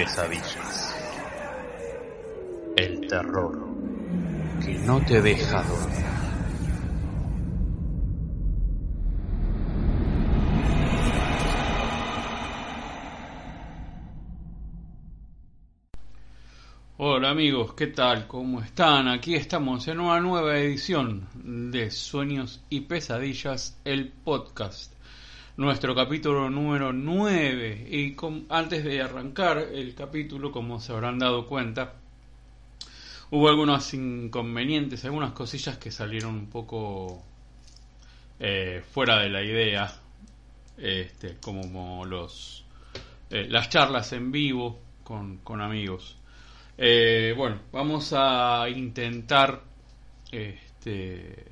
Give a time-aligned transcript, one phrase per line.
[0.00, 0.96] pesadillas.
[2.74, 3.68] El terror
[4.64, 6.06] que no te deja dormir.
[16.96, 18.26] Hola amigos, ¿qué tal?
[18.26, 19.06] ¿Cómo están?
[19.06, 24.94] Aquí estamos en una nueva edición de Sueños y Pesadillas, el podcast.
[25.56, 27.88] Nuestro capítulo número 9.
[27.90, 28.16] Y
[28.48, 31.94] antes de arrancar el capítulo, como se habrán dado cuenta,
[33.30, 37.22] hubo algunos inconvenientes, algunas cosillas que salieron un poco
[38.38, 39.92] eh, fuera de la idea,
[40.78, 42.64] este, como los
[43.30, 46.16] eh, las charlas en vivo con, con amigos.
[46.78, 49.60] Eh, bueno, vamos a intentar
[50.32, 51.44] este,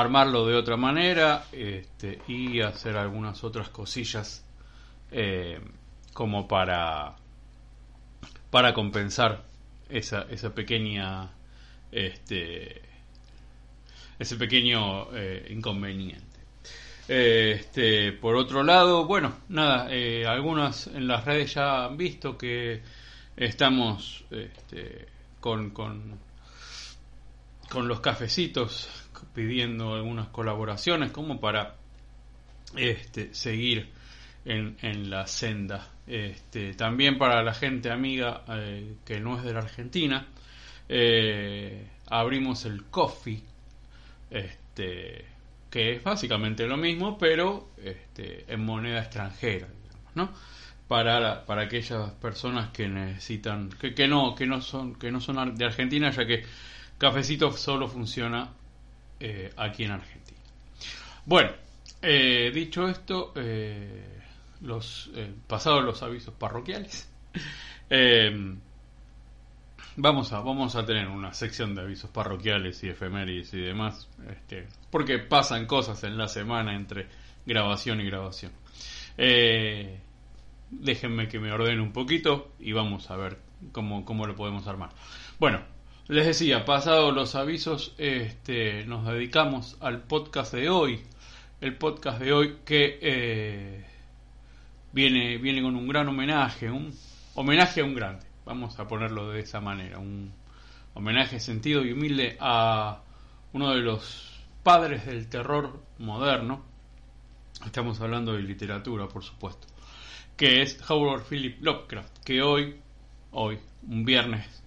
[0.00, 4.44] armarlo de otra manera este, y hacer algunas otras cosillas
[5.10, 5.60] eh,
[6.12, 7.16] como para,
[8.50, 9.44] para compensar
[9.88, 11.30] esa, esa pequeña
[11.92, 12.82] este,
[14.18, 16.24] ese pequeño eh, inconveniente.
[17.06, 19.88] Este, por otro lado, bueno, nada,
[20.26, 22.82] algunas en las redes ya han visto que
[23.36, 25.08] Estamos este,
[25.40, 26.20] con, con,
[27.68, 28.88] con los cafecitos
[29.32, 31.76] pidiendo algunas colaboraciones como para
[32.76, 33.90] este, seguir
[34.44, 35.90] en, en la senda.
[36.06, 40.26] Este, también para la gente amiga eh, que no es de la Argentina,
[40.88, 43.42] eh, abrimos el coffee,
[44.30, 45.24] este,
[45.70, 49.68] que es básicamente lo mismo, pero este, en moneda extranjera,
[50.14, 50.30] ¿no?
[50.88, 55.54] para, para aquellas personas que necesitan, que, que, no, que no son, que no son
[55.54, 56.44] de Argentina, ya que
[56.98, 58.52] Cafecito solo funciona
[59.20, 60.40] eh, aquí en Argentina.
[61.24, 61.52] Bueno,
[62.02, 64.22] eh, dicho esto, eh,
[64.60, 65.10] los
[65.46, 67.08] pasados los avisos parroquiales,
[69.96, 74.66] vamos a vamos a tener una sección de avisos parroquiales y efemérides y demás, este,
[74.90, 77.08] porque pasan cosas en la semana entre
[77.46, 78.52] grabación y grabación.
[80.70, 83.38] Déjenme que me ordene un poquito y vamos a ver
[83.72, 84.90] cómo, cómo lo podemos armar.
[85.38, 85.60] Bueno,
[86.08, 91.02] les decía, pasados los avisos, este, nos dedicamos al podcast de hoy.
[91.60, 93.84] El podcast de hoy que eh,
[94.92, 96.94] viene, viene con un gran homenaje, un
[97.34, 100.32] homenaje a un grande, vamos a ponerlo de esa manera, un
[100.94, 103.00] homenaje sentido y humilde a
[103.52, 106.62] uno de los padres del terror moderno.
[107.64, 109.66] Estamos hablando de literatura, por supuesto
[110.36, 112.76] que es Howard Philip Lovecraft, que hoy,
[113.30, 114.63] hoy, un viernes,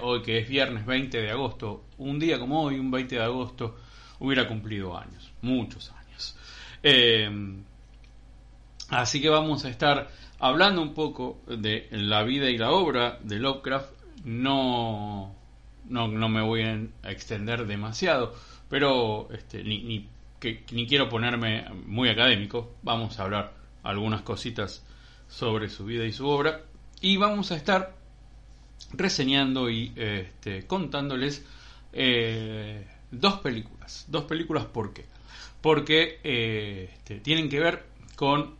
[0.00, 3.76] hoy que es viernes 20 de agosto, un día como hoy, un 20 de agosto,
[4.20, 6.36] hubiera cumplido años, muchos años.
[6.82, 7.30] Eh,
[8.90, 13.38] así que vamos a estar hablando un poco de la vida y la obra de
[13.38, 13.90] Lovecraft.
[14.24, 15.34] No,
[15.88, 18.34] no, no me voy a extender demasiado,
[18.68, 20.08] pero este, ni,
[20.72, 22.74] ni quiero ponerme muy académico.
[22.82, 24.84] Vamos a hablar algunas cositas
[25.28, 26.62] sobre su vida y su obra.
[27.00, 27.94] Y vamos a estar
[28.92, 31.44] reseñando y este, contándoles
[31.92, 34.04] eh, dos películas.
[34.08, 35.06] Dos películas, ¿por qué?
[35.60, 38.54] Porque eh, este, tienen que ver con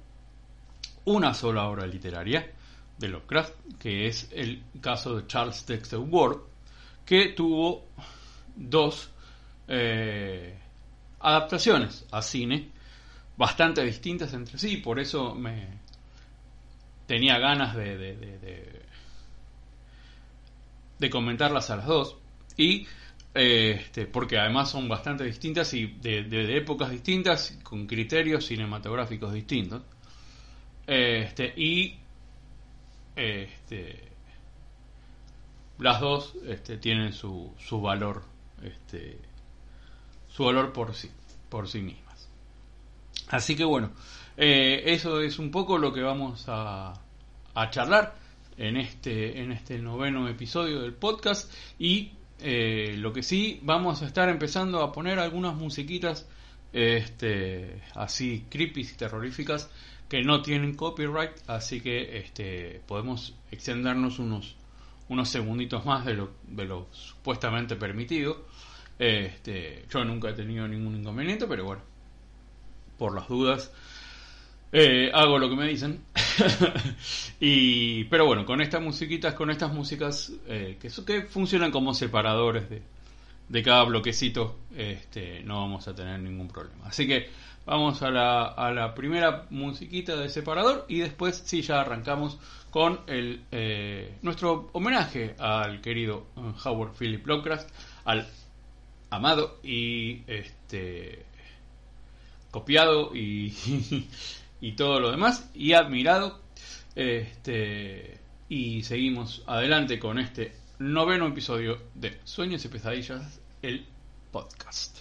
[1.04, 2.52] una sola obra literaria
[2.98, 6.38] de Lovecraft, que es el caso de Charles Dexter Ward,
[7.04, 7.86] que tuvo
[8.56, 9.10] dos
[9.68, 10.58] eh,
[11.20, 12.70] adaptaciones a cine
[13.36, 15.68] bastante distintas entre sí, por eso me,
[17.06, 18.85] tenía ganas de,
[21.10, 22.16] comentarlas a las dos.
[22.56, 22.86] Y
[23.34, 29.82] este, porque además son bastante distintas y de, épocas distintas, con criterios cinematográficos distintos.
[30.86, 31.98] Este, y
[33.14, 34.08] este,
[35.78, 38.22] las dos este, tienen su, su valor,
[38.62, 39.18] este,
[40.28, 41.10] su valor por sí,
[41.50, 42.28] por sí mismas.
[43.28, 43.90] Así que bueno,
[44.36, 46.94] eh, eso es un poco lo que vamos a,
[47.70, 48.14] charlar
[48.56, 51.52] en este, en este noveno episodio del podcast.
[51.78, 56.28] Y eh, lo que sí vamos a estar empezando a poner algunas musiquitas
[56.72, 59.70] este, así creepy y terroríficas
[60.08, 61.32] que no tienen copyright.
[61.46, 64.56] Así que este, podemos extendernos unos
[65.08, 68.44] unos segunditos más de lo, de lo supuestamente permitido.
[68.98, 71.82] Este, yo nunca he tenido ningún inconveniente pero bueno
[72.96, 73.70] por las dudas
[74.78, 76.04] eh, hago lo que me dicen.
[77.40, 82.68] y, pero bueno, con estas musiquitas, con estas músicas eh, que, que funcionan como separadores
[82.68, 82.82] de,
[83.48, 86.88] de cada bloquecito, este, no vamos a tener ningún problema.
[86.88, 87.30] Así que
[87.64, 92.38] vamos a la, a la primera musiquita de separador y después sí ya arrancamos
[92.70, 97.70] con el, eh, nuestro homenaje al querido eh, Howard Philip Lovecraft,
[98.04, 98.28] al
[99.08, 101.24] amado y este
[102.50, 103.54] copiado y,
[104.60, 106.40] y todo lo demás y admirado
[106.94, 113.86] este y seguimos adelante con este noveno episodio de Sueños y Pesadillas, el
[114.30, 114.98] podcast.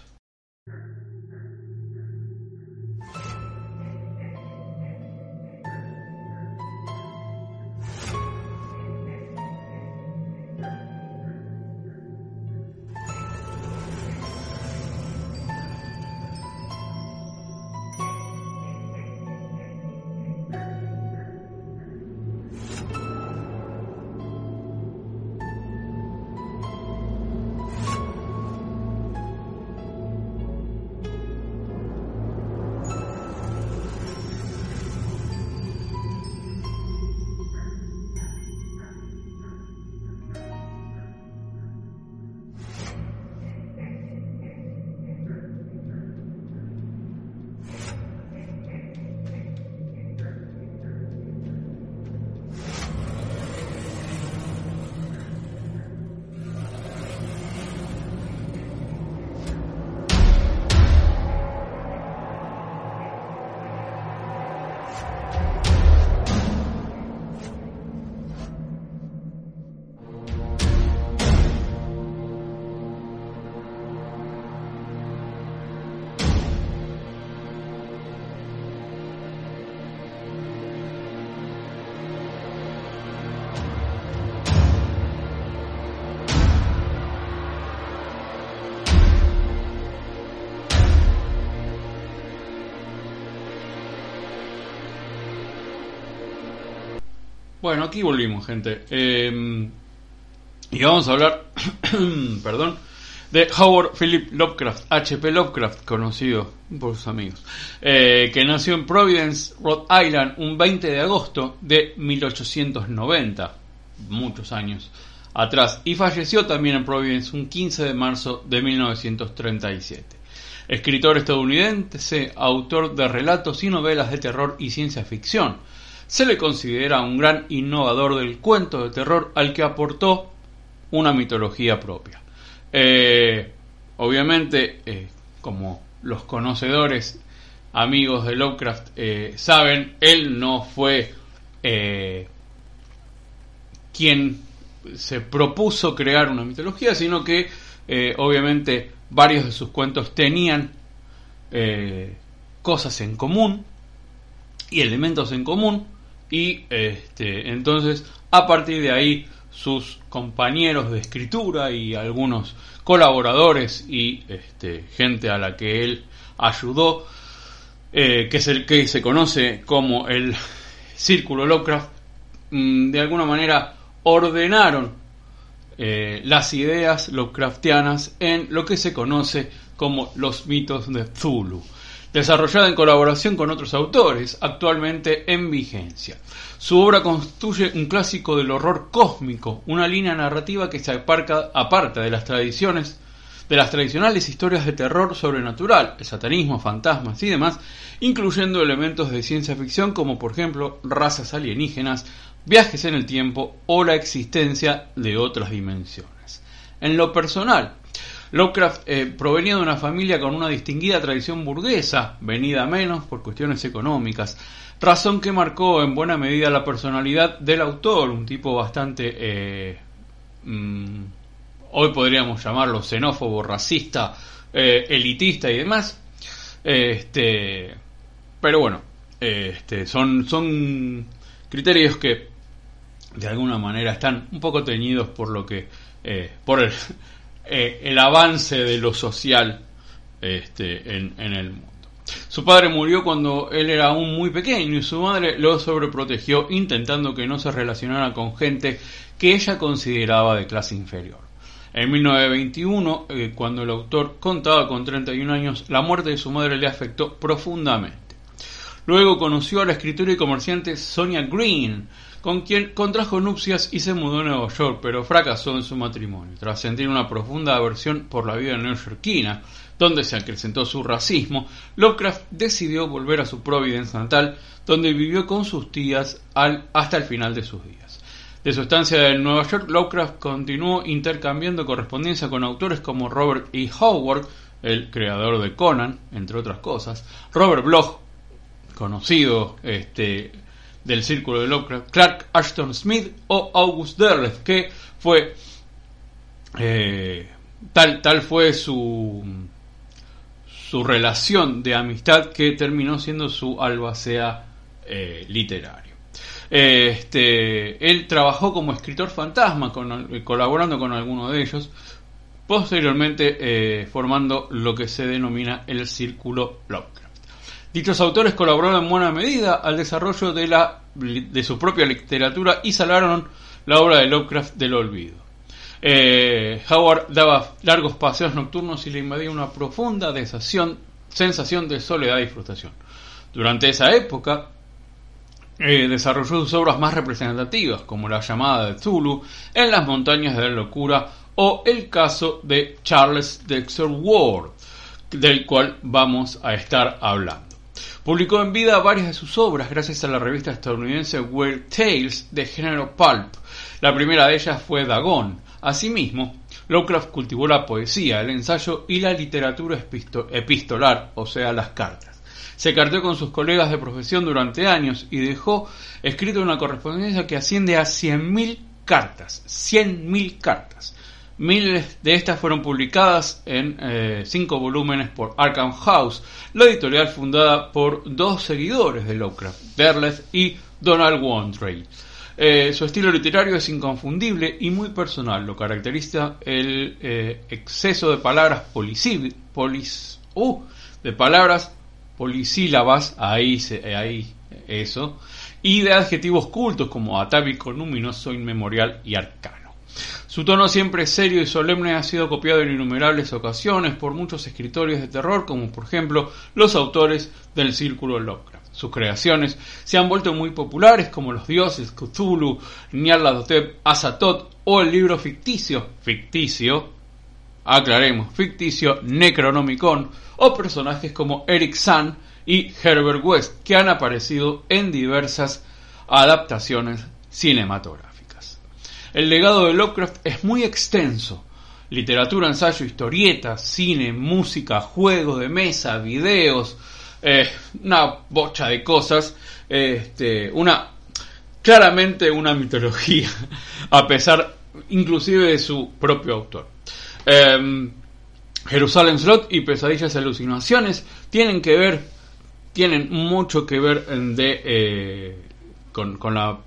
[97.65, 98.85] Bueno, aquí volvimos, gente.
[98.91, 99.67] Eh,
[100.69, 101.45] y vamos a hablar,
[102.44, 102.77] perdón,
[103.31, 105.31] de Howard Philip Lovecraft, H.P.
[105.31, 107.44] Lovecraft, conocido por sus amigos,
[107.81, 113.56] eh, que nació en Providence, Rhode Island, un 20 de agosto de 1890,
[114.09, 114.91] muchos años
[115.33, 120.17] atrás, y falleció también en Providence un 15 de marzo de 1937.
[120.67, 125.57] Escritor estadounidense, autor de relatos y novelas de terror y ciencia ficción
[126.07, 130.31] se le considera un gran innovador del cuento de terror al que aportó
[130.91, 132.21] una mitología propia.
[132.71, 133.51] Eh,
[133.97, 135.07] obviamente, eh,
[135.41, 137.19] como los conocedores
[137.73, 141.13] amigos de Lovecraft eh, saben, él no fue
[143.91, 144.39] quien
[144.93, 147.49] se propuso crear una mitología, sino que
[148.17, 150.69] obviamente varios de sus cuentos tenían
[152.61, 153.65] cosas en común
[154.69, 155.87] y elementos en común
[156.35, 164.25] y este, entonces a partir de ahí sus compañeros de escritura y algunos colaboradores y
[164.27, 166.03] este, gente a la que él
[166.38, 167.07] ayudó,
[167.93, 170.36] eh, que es el que se conoce como el
[170.93, 171.89] Círculo Lovecraft,
[172.51, 174.91] mm, de alguna manera ordenaron
[175.77, 181.63] eh, las ideas Lovecraftianas en lo que se conoce como los mitos de Zulu
[182.19, 186.17] desarrollada en colaboración con otros autores, actualmente en vigencia.
[186.57, 192.10] Su obra constituye un clásico del horror cósmico, una línea narrativa que se aparta de
[192.10, 192.98] las tradiciones
[193.50, 197.60] de las tradicionales historias de terror sobrenatural, el satanismo, fantasmas y demás,
[198.00, 202.05] incluyendo elementos de ciencia ficción como por ejemplo razas alienígenas,
[202.45, 206.41] viajes en el tiempo o la existencia de otras dimensiones.
[206.79, 207.75] En lo personal,
[208.36, 213.63] Lovecraft eh, provenía de una familia con una distinguida tradición burguesa, venida menos por cuestiones
[213.63, 214.38] económicas,
[214.82, 219.80] razón que marcó en buena medida la personalidad del autor, un tipo bastante, eh,
[220.44, 221.04] mm,
[221.72, 224.13] hoy podríamos llamarlo xenófobo, racista,
[224.51, 225.98] eh, elitista y demás.
[226.62, 227.74] Este,
[228.42, 228.82] pero bueno,
[229.18, 231.06] este, son, son
[231.48, 232.27] criterios que
[233.15, 235.70] de alguna manera están un poco teñidos por lo que,
[236.44, 236.74] por el,
[237.47, 239.61] eh, el avance de lo social
[240.21, 241.67] este, en, el mundo.
[242.27, 247.13] Su padre murió cuando él era aún muy pequeño y su madre lo sobreprotegió intentando
[247.13, 248.79] que no se relacionara con gente
[249.17, 251.19] que ella consideraba de clase inferior.
[251.73, 256.57] En 1921, eh, cuando el autor contaba con 31 años, la muerte de su madre
[256.57, 258.15] le afectó profundamente.
[258.85, 261.87] Luego conoció a la escritora y comerciante Sonia Green,
[262.25, 266.34] con quien contrajo nupcias y se mudó a Nueva York, pero fracasó en su matrimonio.
[266.39, 269.44] Tras sentir una profunda aversión por la vida neoyorquina,
[269.77, 275.46] donde se acrecentó su racismo, Lovecraft decidió volver a su Providence natal, donde vivió con
[275.46, 278.01] sus tías hasta el final de sus días.
[278.44, 283.70] De su estancia en Nueva York, Lovecraft continuó intercambiando correspondencia con autores como Robert E.
[283.79, 284.25] Howard,
[284.63, 288.00] el creador de Conan, entre otras cosas, Robert Bloch,
[288.74, 290.32] conocido este,
[290.86, 295.36] del círculo de Lovecraft, Clark Ashton Smith o August Derleth, que fue
[296.58, 297.27] eh,
[297.74, 299.24] tal, tal fue su,
[300.48, 304.46] su relación de amistad que terminó siendo su albacea
[304.86, 305.96] eh, literario.
[306.50, 309.74] Este, él trabajó como escritor fantasma,
[310.24, 311.70] colaborando con alguno de ellos,
[312.48, 317.04] posteriormente eh, formando lo que se denomina el Círculo Lovecraft.
[317.75, 322.72] Dichos autores colaboraron en buena medida al desarrollo de, la, de su propia literatura y
[322.72, 323.27] salvaron
[323.65, 325.17] la obra de Lovecraft del olvido.
[325.82, 330.13] Eh, Howard daba largos paseos nocturnos y le invadía una profunda
[331.10, 332.72] sensación de soledad y frustración.
[333.34, 334.51] Durante esa época,
[335.60, 339.22] eh, desarrolló sus obras más representativas, como La llamada de Zulu,
[339.53, 344.51] En las montañas de la locura o el caso de Charles Dexter Ward,
[345.12, 347.54] del cual vamos a estar hablando.
[348.03, 352.46] Publicó en vida varias de sus obras gracias a la revista estadounidense Weird Tales de
[352.46, 353.34] género pulp.
[353.82, 355.41] La primera de ellas fue Dagon.
[355.62, 356.36] Asimismo,
[356.67, 359.77] Lovecraft cultivó la poesía, el ensayo y la literatura
[360.32, 362.22] epistolar, o sea, las cartas.
[362.55, 365.70] Se carteó con sus colegas de profesión durante años y dejó
[366.01, 369.44] escrito una correspondencia que asciende a 100.000 cartas.
[369.48, 370.94] 100.000 cartas.
[371.38, 376.24] Miles de estas fueron publicadas en eh, cinco volúmenes por Arkham House,
[376.54, 381.84] la editorial fundada por dos seguidores de Lovecraft, Derleth y Donald Wandrey.
[382.38, 385.46] Eh, su estilo literario es inconfundible y muy personal.
[385.46, 390.62] Lo caracteriza el eh, exceso de palabras polis, uh,
[392.18, 393.62] polisílabas, ahí,
[393.94, 394.34] ahí
[394.68, 395.20] eso,
[395.62, 399.64] y de adjetivos cultos como atávico, luminoso, inmemorial y arcano.
[400.27, 404.99] Su tono siempre serio y solemne ha sido copiado en innumerables ocasiones por muchos escritores
[404.99, 408.65] de terror, como por ejemplo los autores del Círculo Lovecraft.
[408.71, 412.59] Sus creaciones se han vuelto muy populares como Los Dioses, Cthulhu,
[412.91, 416.89] Nyarlathotep, Azatoth o el libro ficticio, ficticio,
[417.63, 424.91] aclaremos, ficticio Necronomicon o personajes como Eric Sand y Herbert West que han aparecido en
[424.91, 425.63] diversas
[426.07, 428.14] adaptaciones cinematográficas.
[429.15, 431.41] El legado de Lovecraft es muy extenso.
[431.89, 436.77] Literatura, ensayo, historietas, cine, música, juegos de mesa, videos,
[437.22, 437.50] eh,
[437.81, 439.34] una bocha de cosas.
[439.69, 440.89] Este, una
[441.62, 443.29] claramente una mitología,
[443.89, 444.53] a pesar
[444.89, 446.67] inclusive de su propio autor.
[447.25, 447.89] Eh,
[448.67, 452.03] Jerusalén Slot y Pesadillas y Alucinaciones tienen que ver,
[452.74, 455.38] tienen mucho que ver eh,
[455.93, 456.60] con, con, la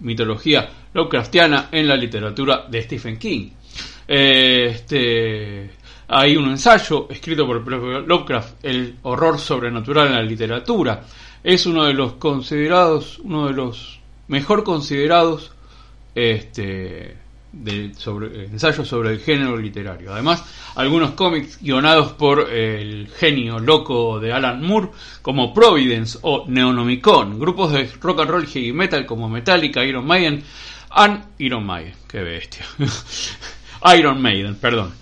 [0.00, 3.50] mitología Lovecraftiana en la literatura de Stephen King.
[4.08, 5.70] Eh, este,
[6.08, 7.66] hay un ensayo escrito por
[8.06, 11.04] Lovecraft, El horror sobrenatural en la literatura.
[11.42, 15.52] Es uno de los considerados, uno de los mejor considerados
[16.14, 17.16] este,
[17.64, 20.12] de sobre, ensayos sobre el género literario.
[20.12, 20.44] Además,
[20.74, 24.90] algunos cómics guionados por el genio loco de Alan Moore,
[25.22, 30.42] como Providence o Neonomicon, grupos de rock and roll heavy metal como Metallica, Iron Maiden,
[30.90, 32.64] and Iron Maiden, qué bestia.
[33.98, 34.92] Iron Maiden, perdón.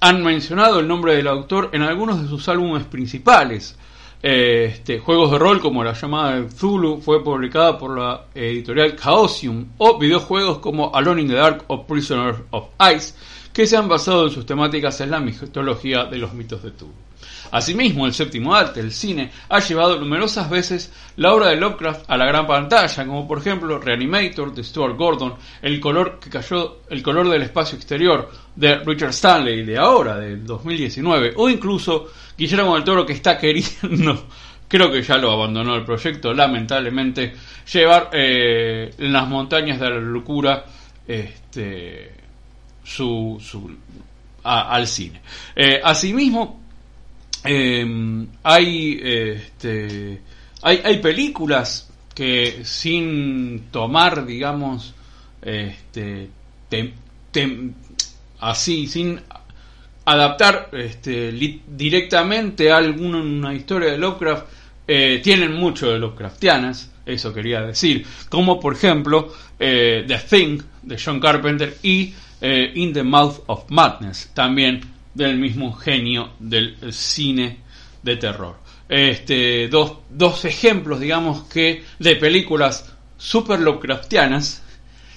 [0.00, 3.77] Han mencionado el nombre del autor en algunos de sus álbumes principales.
[4.20, 9.68] Este, juegos de rol como la llamada de Zulu fue publicada por la editorial Chaosium
[9.78, 13.14] o videojuegos como Alone in the Dark o Prisoner of Ice
[13.52, 17.07] que se han basado en sus temáticas en la mitología de los mitos de Zulu.
[17.50, 22.16] Asimismo, el séptimo arte, el cine, ha llevado numerosas veces la obra de Lovecraft a
[22.16, 27.02] la gran pantalla, como por ejemplo Reanimator de Stuart Gordon, El color que cayó, El
[27.02, 32.84] color del espacio exterior de Richard Stanley de ahora, del 2019, o incluso Guillermo del
[32.84, 34.26] Toro que está queriendo
[34.68, 37.32] creo que ya lo abandonó el proyecto, lamentablemente,
[37.72, 40.64] llevar eh, en las montañas de la locura
[41.06, 42.12] este,
[42.84, 43.70] su, su
[44.44, 45.20] al cine.
[45.56, 46.67] Eh, asimismo,
[47.44, 50.20] Em, hay, este,
[50.62, 54.94] hay, hay películas que sin tomar, digamos,
[55.40, 56.30] este,
[58.40, 59.20] así, sin
[60.04, 61.32] adaptar este,
[61.66, 64.46] directamente a alguna historia de Lovecraft,
[64.86, 66.90] eh, tienen mucho de Lovecraftianas.
[67.04, 68.06] eso quería decir.
[68.28, 73.70] Como por ejemplo eh, The Thing de John Carpenter y eh, In the Mouth of
[73.70, 74.80] Madness, también
[75.14, 77.58] del mismo genio del cine
[78.02, 78.56] de terror.
[78.88, 84.62] Este, dos, dos ejemplos, digamos que, de películas super Lovecraftianas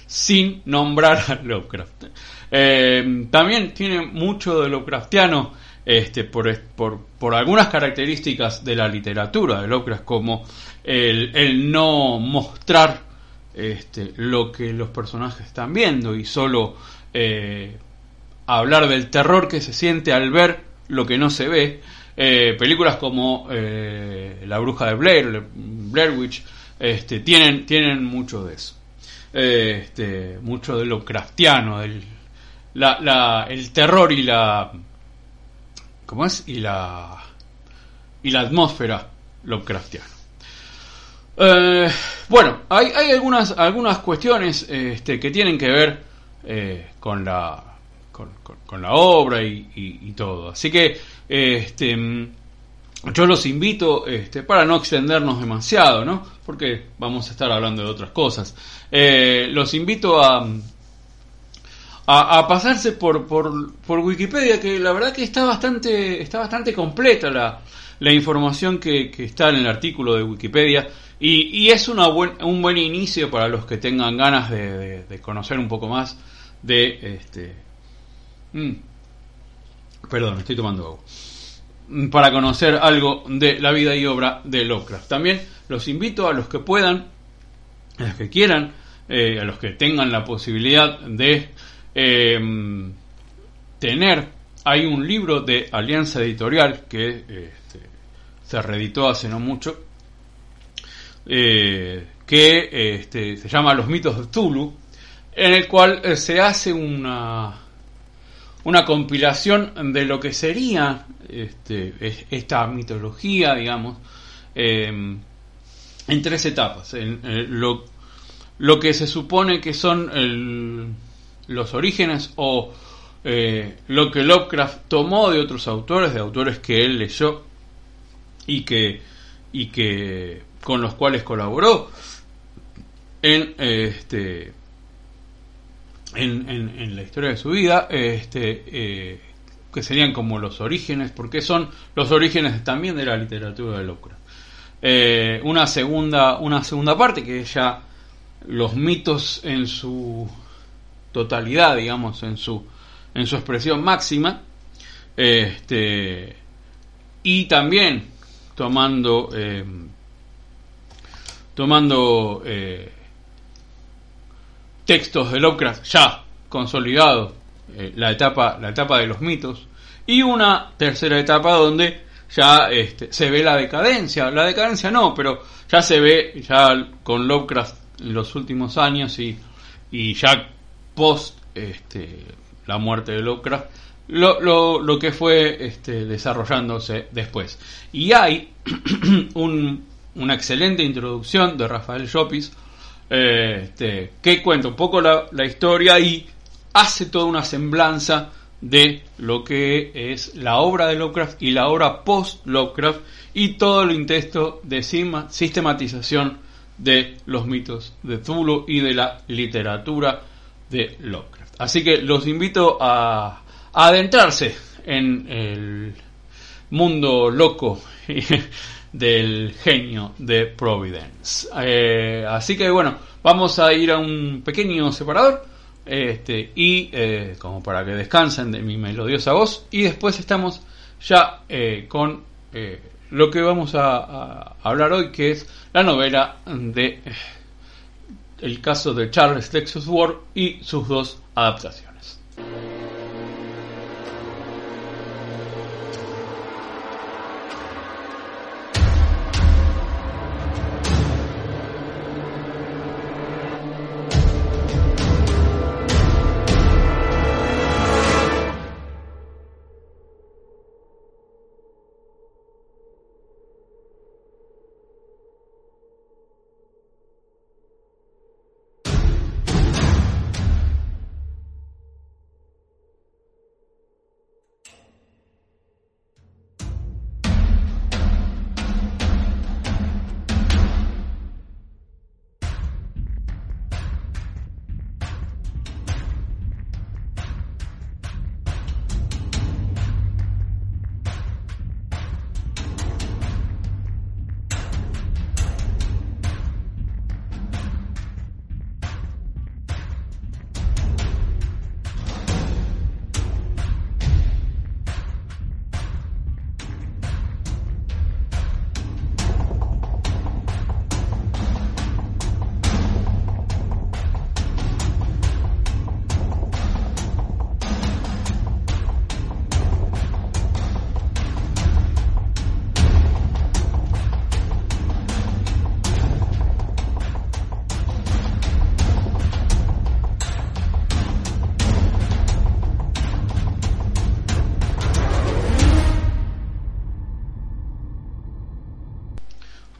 [0.06, 2.04] sin nombrar a Lovecraft.
[2.50, 9.62] Eh, también tiene mucho de Lovecraftiano este, por, por, por, algunas características de la literatura
[9.62, 10.44] de Lovecraft, como
[10.84, 13.00] el, el no mostrar
[13.54, 16.76] este, lo que los personajes están viendo y solo
[17.12, 17.76] eh,
[18.58, 21.80] hablar del terror que se siente al ver lo que no se ve.
[22.16, 26.42] Eh, películas como eh, La Bruja de Blair, Blair Witch,
[26.78, 28.76] este, tienen, tienen mucho de eso.
[29.32, 32.02] Este, mucho de lo craftiano, el,
[33.72, 34.72] terror y la.
[36.04, 36.44] ¿Cómo es?
[36.46, 37.16] Y la.
[38.22, 39.08] Y la atmósfera
[39.44, 40.06] Lovecraftiano.
[41.36, 41.90] Eh,
[42.28, 46.02] bueno, hay, hay, algunas, algunas cuestiones este, que tienen que ver
[46.44, 47.71] eh, con, la,
[48.66, 50.50] con, la obra y, todo.
[50.50, 50.98] Así que
[51.28, 51.96] este,
[53.14, 56.24] yo los invito, este, para no extendernos demasiado, ¿no?
[56.44, 58.54] porque vamos a estar hablando de otras cosas,
[58.90, 60.46] eh, los invito a,
[62.06, 67.60] a, pasarse por, por, Wikipedia, que la verdad que está bastante, está bastante completa la,
[68.00, 70.88] la información que, que está en el artículo de Wikipedia.
[71.24, 75.68] Y, es una buen, un buen inicio para los que tengan ganas de, conocer un
[75.68, 76.18] poco más
[76.62, 77.54] de este.
[78.52, 78.72] Mm,
[80.08, 80.98] perdón, estoy tomando agua.
[81.88, 85.08] Mm, para conocer algo de la vida y obra de Lovecraft.
[85.08, 87.08] También los invito a los que puedan,
[87.98, 88.72] a los que quieran,
[89.08, 91.50] eh, a los que tengan la posibilidad de
[91.94, 92.92] em,
[93.78, 94.28] tener.
[94.64, 97.80] Hay un libro de Alianza Editorial que este,
[98.44, 99.76] se reeditó hace no mucho
[101.26, 104.72] eh, que este, se llama Los mitos de Tulu,
[105.34, 107.61] en el cual eh, se hace una,
[108.64, 111.94] una compilación de lo que sería este,
[112.30, 113.98] esta mitología, digamos,
[114.54, 115.18] em,
[116.06, 116.94] en tres etapas.
[116.94, 117.20] En,
[117.60, 117.84] lo,
[118.58, 120.96] lo, que se supone que son
[121.48, 122.72] los orígenes o
[123.24, 127.44] eh, lo que Lovecraft tomó de otros autores, de autores que él leyó
[128.46, 129.00] y que,
[129.52, 131.90] y que con los cuales colaboró
[133.22, 134.52] en este
[136.14, 139.20] en, la historia de su vida este eh,
[139.72, 144.20] que serían como los orígenes porque son los orígenes también de la literatura de Lovecraft
[144.82, 147.82] eh, una segunda una segunda parte que es ya
[148.48, 150.28] los mitos en su
[151.12, 152.66] totalidad digamos en su
[153.14, 154.42] en su expresión máxima
[155.16, 156.36] este
[157.22, 158.04] y también
[158.54, 159.64] tomando eh,
[161.54, 162.92] tomando eh,
[164.92, 167.32] textos de Lovecraft ya consolidados,
[167.74, 169.66] eh, la, etapa, la etapa de los mitos,
[170.06, 172.02] y una tercera etapa donde
[172.36, 177.26] ya este, se ve la decadencia, la decadencia no, pero ya se ve ya con
[177.26, 179.38] Lovecraft en los últimos años y,
[179.90, 180.50] y ya
[180.94, 182.26] post este,
[182.66, 183.64] la muerte de Lovecraft,
[184.08, 187.58] lo, lo, lo que fue este, desarrollándose después.
[187.94, 188.52] Y hay
[189.34, 192.52] un una excelente introducción de Rafael Llopis,
[193.08, 196.26] este, que cuenta un poco la, historia y
[196.72, 202.04] hace toda una semblanza de lo que es la obra de Lovecraft y la obra
[202.04, 203.00] post-Lovecraft
[203.34, 206.38] y todo el intento de sistematización
[206.78, 210.22] de los mitos de Zulu y de la literatura
[210.70, 211.54] de Lovecraft.
[211.58, 215.94] Así que los invito a adentrarse en el
[216.70, 217.80] mundo loco
[218.92, 221.48] del genio de Providence.
[221.62, 225.46] Eh, así que bueno, vamos a ir a un pequeño separador.
[225.84, 229.66] Este, y eh, como para que descansen de mi melodiosa voz.
[229.70, 230.62] Y después estamos
[231.00, 232.22] ya eh, con
[233.10, 237.00] lo que vamos a, a, hablar hoy, que es la novela de
[238.42, 242.20] el caso de Charles Texas Ward y sus dos adaptaciones.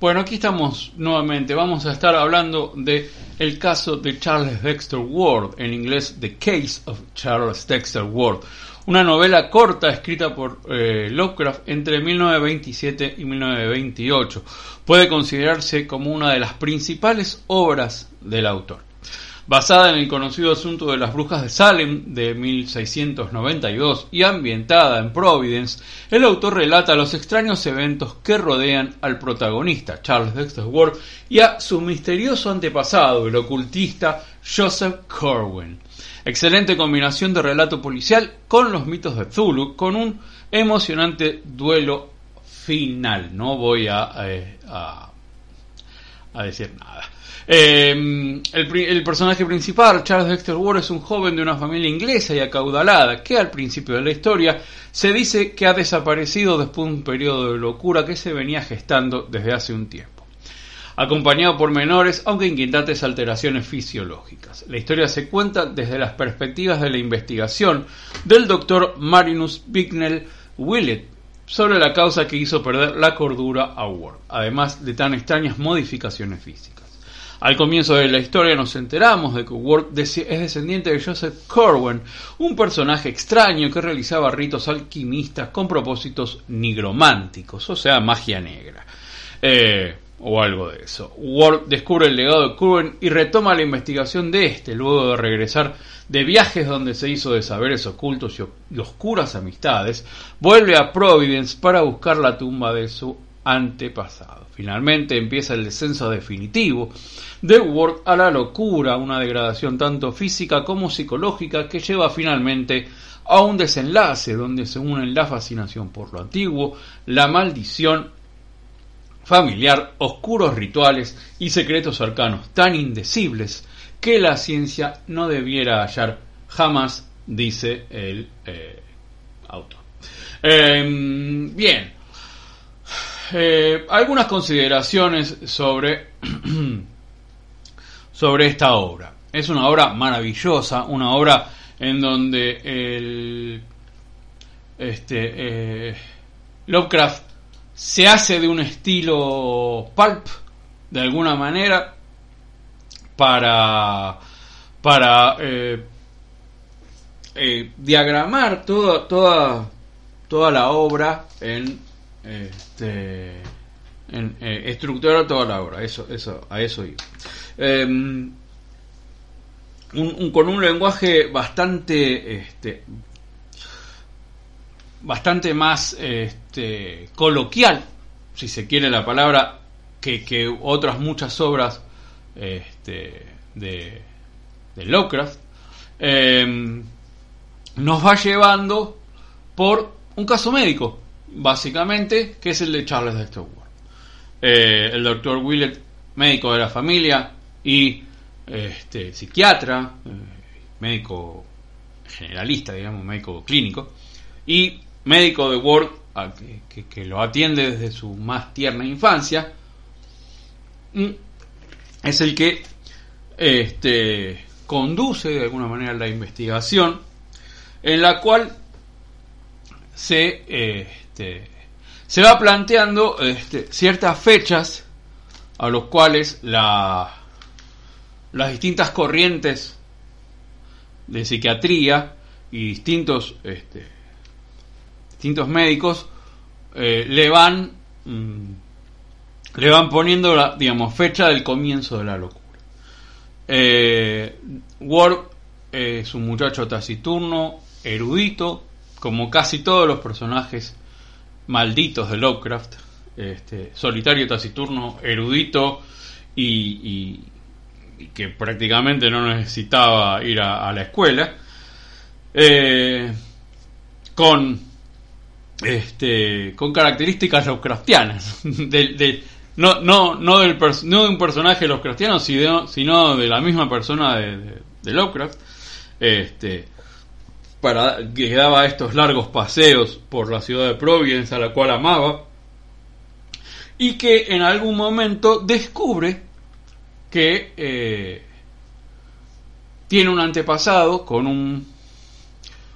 [0.02, 1.54] Bueno, aquí estamos nuevamente.
[1.54, 6.80] Vamos a estar hablando de el caso de Charles Dexter Ward, en inglés The Case
[6.86, 8.40] of Charles Dexter Ward,
[8.86, 14.44] una novela corta escrita por eh, Lovecraft entre 1927 y 1928.
[14.84, 18.91] Puede considerarse como una de las principales obras del autor.
[19.52, 25.12] Basada en el conocido asunto de las brujas de Salem de 1692 y ambientada en
[25.12, 30.94] Providence, el autor relata los extraños eventos que rodean al protagonista, Charles Dexter Ward,
[31.28, 35.78] y a su misterioso antepasado, el ocultista Joseph Corwin.
[36.24, 40.18] Excelente combinación de relato policial con los mitos de Zulu, con un
[40.50, 42.08] emocionante duelo
[42.42, 43.36] final.
[43.36, 45.11] No voy a, eh, a,
[46.34, 47.02] a decir nada.
[47.46, 52.38] Eh, el, personaje principal, Charles Dexter Ward, es un joven de una familia inglesa y
[52.38, 57.02] acaudalada que al principio de la historia se dice que ha desaparecido después de un
[57.02, 60.24] periodo de locura que se venía gestando desde hace un tiempo.
[60.94, 64.66] Acompañado por menores, aunque inquietantes alteraciones fisiológicas.
[64.68, 67.86] La historia se cuenta desde las perspectivas de la investigación
[68.24, 70.26] del doctor Marinus Bicknell
[70.58, 71.11] Willett
[71.52, 76.42] sobre la causa que hizo perder la cordura a Ward, además de tan extrañas modificaciones
[76.42, 76.86] físicas.
[77.40, 82.00] Al comienzo de la historia nos enteramos de que Ward es descendiente de Joseph Corwin,
[82.38, 88.86] un personaje extraño que realizaba ritos alquimistas con propósitos nigrománticos, o sea, magia negra.
[89.42, 91.12] Eh, o algo de eso.
[91.16, 95.74] Ward descubre el legado de Corwin y retoma la investigación de este, luego de regresar
[96.08, 100.06] de viajes donde se hizo de saberes ocultos y oscuras amistades,
[100.38, 104.46] vuelve a Providence para buscar la tumba de su antepasado.
[104.52, 106.90] Finalmente empieza el descenso definitivo
[107.40, 112.86] de Ward a la locura, una degradación tanto física como psicológica que lleva finalmente
[113.24, 118.21] a un desenlace donde se unen la fascinación por lo antiguo, la maldición
[119.24, 123.66] familiar, oscuros rituales y secretos arcanos tan indecibles
[124.00, 128.82] que la ciencia no debiera hallar jamás, dice el eh,
[129.48, 129.80] autor.
[130.42, 131.92] Em, bien,
[133.32, 136.08] eh, algunas consideraciones sobre,
[138.12, 139.14] sobre esta obra.
[139.32, 143.62] Es una obra maravillosa, una obra en donde el,
[144.78, 145.32] este,
[145.90, 145.96] eh,
[146.66, 147.31] Lovecraft
[147.74, 150.26] se hace de un estilo pulp,
[150.90, 151.94] de alguna manera,
[153.16, 154.18] para,
[154.80, 155.84] para eh,
[157.76, 159.70] diagramar toda, toda,
[160.28, 161.80] toda la obra en
[162.24, 163.32] este,
[164.10, 167.02] en, eh, estructura toda la obra, eso, eso, a eso iba.
[167.56, 168.32] Em,
[170.32, 172.84] con un lenguaje bastante, este,
[175.02, 177.84] bastante más este, coloquial,
[178.34, 179.60] si se quiere la palabra,
[180.00, 181.80] que, otras muchas obras
[182.34, 184.02] este, de,
[184.74, 185.38] de Lovecraft,
[185.98, 186.82] em,
[187.76, 188.98] nos va llevando
[189.54, 190.98] por un caso médico
[191.34, 193.68] básicamente, que es el de Charles Dexter Ward.
[194.40, 195.80] Eh, el doctor Willett,
[196.16, 197.30] médico de la familia
[197.64, 198.02] y
[198.46, 200.10] este, psiquiatra, eh,
[200.80, 201.44] médico
[202.06, 203.92] generalista, digamos, médico clínico,
[204.46, 205.88] y médico de Ward,
[206.88, 209.52] que, lo atiende desde su más tierna infancia,
[210.92, 211.10] mm,
[212.02, 212.62] es el que
[213.36, 217.00] este, conduce de alguna manera la investigación,
[217.82, 218.56] en la cual
[219.94, 221.48] se este,
[222.06, 224.84] se va planteando este, ciertas fechas
[225.56, 227.10] a los cuales la,
[228.32, 229.78] las distintas corrientes
[231.06, 232.14] de psiquiatría
[232.50, 233.86] y distintos, este,
[235.22, 236.06] distintos médicos
[236.74, 237.70] eh, le van
[238.04, 238.52] mm,
[239.54, 242.58] le van poniendo la digamos fecha del comienzo de la locura.
[243.46, 244.36] Eh,
[244.80, 245.18] Ward
[245.70, 248.64] es un muchacho taciturno, erudito,
[248.98, 250.74] como casi todos los personajes
[251.46, 252.74] malditos de Lovecraft,
[253.16, 255.82] este, solitario, taciturno, erudito
[256.34, 257.20] y,
[258.12, 261.34] que prácticamente no necesitaba ir a, la escuela,
[262.34, 263.12] eh,
[264.14, 264.71] con,
[265.64, 269.22] este, con características Lovecraftianas, no, del
[269.56, 275.38] no de un personaje Lovecraftiano, sino, de la misma persona de, Lovecraft.
[276.00, 276.68] Este,
[278.14, 282.24] que daba estos largos paseos por la ciudad de Providence a la cual amaba
[283.78, 286.22] y que en algún momento descubre
[287.08, 288.22] que eh,
[289.86, 291.72] tiene un antepasado con un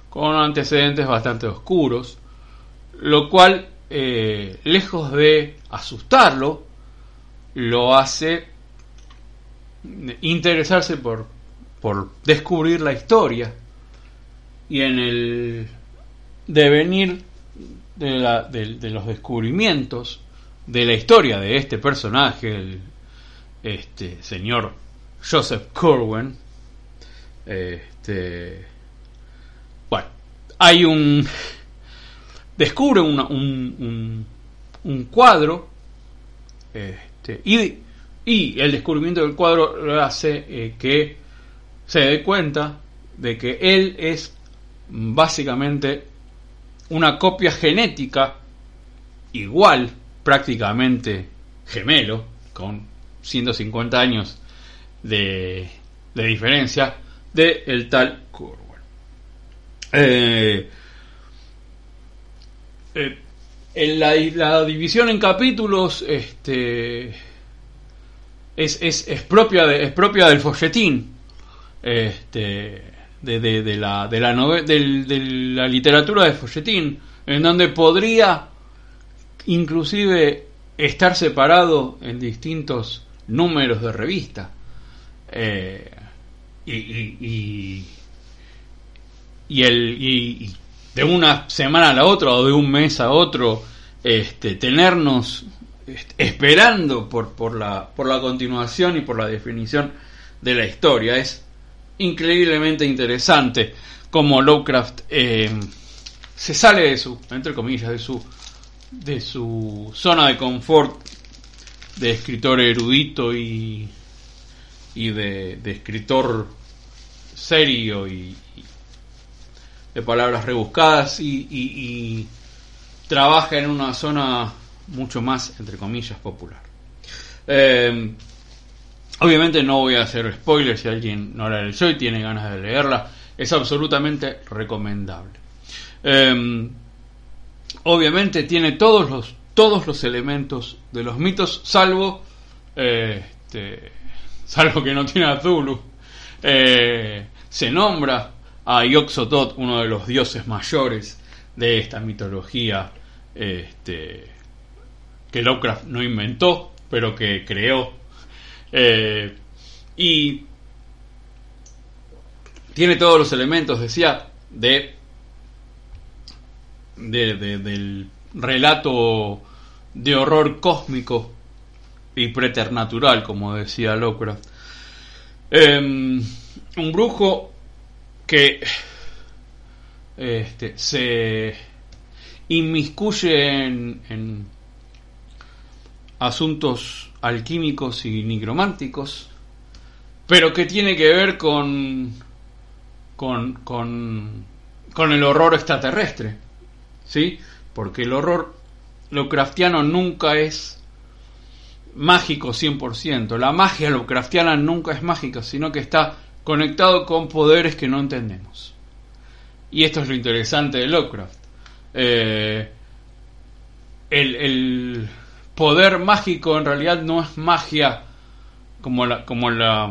[0.09, 2.17] con antecedentes bastante oscuros
[2.99, 6.65] lo cual eh, lejos de asustarlo
[7.55, 8.45] lo hace
[10.21, 11.25] interesarse por,
[11.81, 13.53] por descubrir la historia
[14.69, 15.67] y en el
[16.45, 17.23] devenir
[17.95, 20.21] de, la, de, los descubrimientos
[20.65, 22.81] de la historia de este personaje, el
[23.63, 24.73] este señor
[25.29, 26.35] Joseph Corwin,
[27.45, 28.65] este,
[29.89, 30.07] bueno,
[30.59, 31.27] hay un
[32.57, 34.25] descubre un, un,
[34.83, 35.69] un, cuadro
[36.73, 37.75] este, y,
[38.25, 41.17] y, el descubrimiento del cuadro hace eh, que
[41.85, 42.79] se dé cuenta
[43.17, 44.35] de que él es
[44.89, 46.03] básicamente
[46.89, 48.35] una copia genética
[49.33, 49.89] igual,
[50.23, 51.27] prácticamente
[51.67, 52.81] gemelo, con
[53.21, 54.39] 150 años
[55.03, 55.69] de,
[56.13, 56.95] de diferencia,
[57.33, 58.57] de el tal Corwin.
[59.91, 60.69] Eh,
[62.97, 63.17] eh,
[63.75, 67.09] en la, división en capítulos este,
[68.55, 71.11] es, es, es, propia de, es propia del folletín
[71.83, 72.81] este,
[73.21, 74.33] de, de, la, de, la
[74.63, 75.19] de
[75.53, 78.47] la literatura de folletín, en donde podría
[79.45, 84.51] inclusive estar separado en distintos números de revista.
[85.31, 85.91] Eh,
[86.65, 87.85] y, y,
[89.49, 90.55] y, el, y,
[90.97, 93.63] de una semana a la otra o de un mes a otro,
[94.03, 95.45] este, tenernos
[95.85, 99.93] este, esperando por, por, la, por la continuación y por la definición
[100.41, 101.15] de la historia.
[101.17, 101.43] Es
[101.99, 103.75] increíblemente interesante
[104.09, 105.51] como Lovecraft eh,
[106.35, 108.19] se sale de su, entre comillas, de su,
[108.89, 110.99] de su zona de confort
[111.97, 113.87] de escritor erudito y,
[114.95, 116.47] y de, de escritor
[117.35, 118.35] serio y,
[119.97, 122.27] de palabras rebuscadas y,
[123.07, 124.53] trabaja en una zona
[124.89, 126.61] mucho más, entre comillas, popular.
[127.47, 128.11] Eh,
[129.17, 132.61] obviamente no voy a hacer spoilers si alguien no la leyó y tiene ganas de
[132.61, 133.09] leerla.
[133.35, 135.31] Es absolutamente recomendable.
[136.03, 136.69] Eh,
[137.81, 142.23] obviamente tiene todos los, todos los elementos de los mitos, salvo,
[142.75, 143.91] eh, este,
[144.45, 145.81] salvo que no tiene a Zulu.
[146.39, 148.36] se nombra
[148.69, 151.17] a Yoxotot, uno de los dioses mayores
[151.55, 152.91] de esta mitología
[153.33, 154.27] este,
[155.31, 157.93] que Lovecraft no inventó, pero que creó.
[158.73, 159.33] Eh,
[159.95, 160.43] y
[162.73, 164.95] tiene todos los elementos, decía, de,
[166.97, 169.41] del relato
[169.93, 171.31] de horror cósmico
[172.15, 174.45] y preternatural, como decía Lovecraft.
[175.51, 176.21] Em,
[176.75, 177.53] un brujo
[178.27, 178.59] que
[180.17, 181.55] este, se
[182.49, 184.45] inmiscuye en,
[186.19, 189.29] asuntos alquímicos y nigrománticos,
[190.25, 192.11] pero que tiene que ver con,
[193.15, 194.43] con, con,
[194.93, 196.37] con el horror extraterrestre,
[197.05, 197.39] ¿sí?
[197.73, 198.55] Porque el horror
[199.11, 200.81] Lovecraftiano nunca es
[201.95, 207.89] mágico 100%, la magia Lovecraftiana nunca es mágica, sino que está conectado con poderes que
[207.89, 208.73] no entendemos.
[209.69, 211.39] Y esto es lo interesante de Lovecraft.
[211.93, 212.71] Eh,
[214.09, 215.09] el,
[215.53, 218.03] poder mágico en realidad no es magia
[218.79, 219.87] como la, como la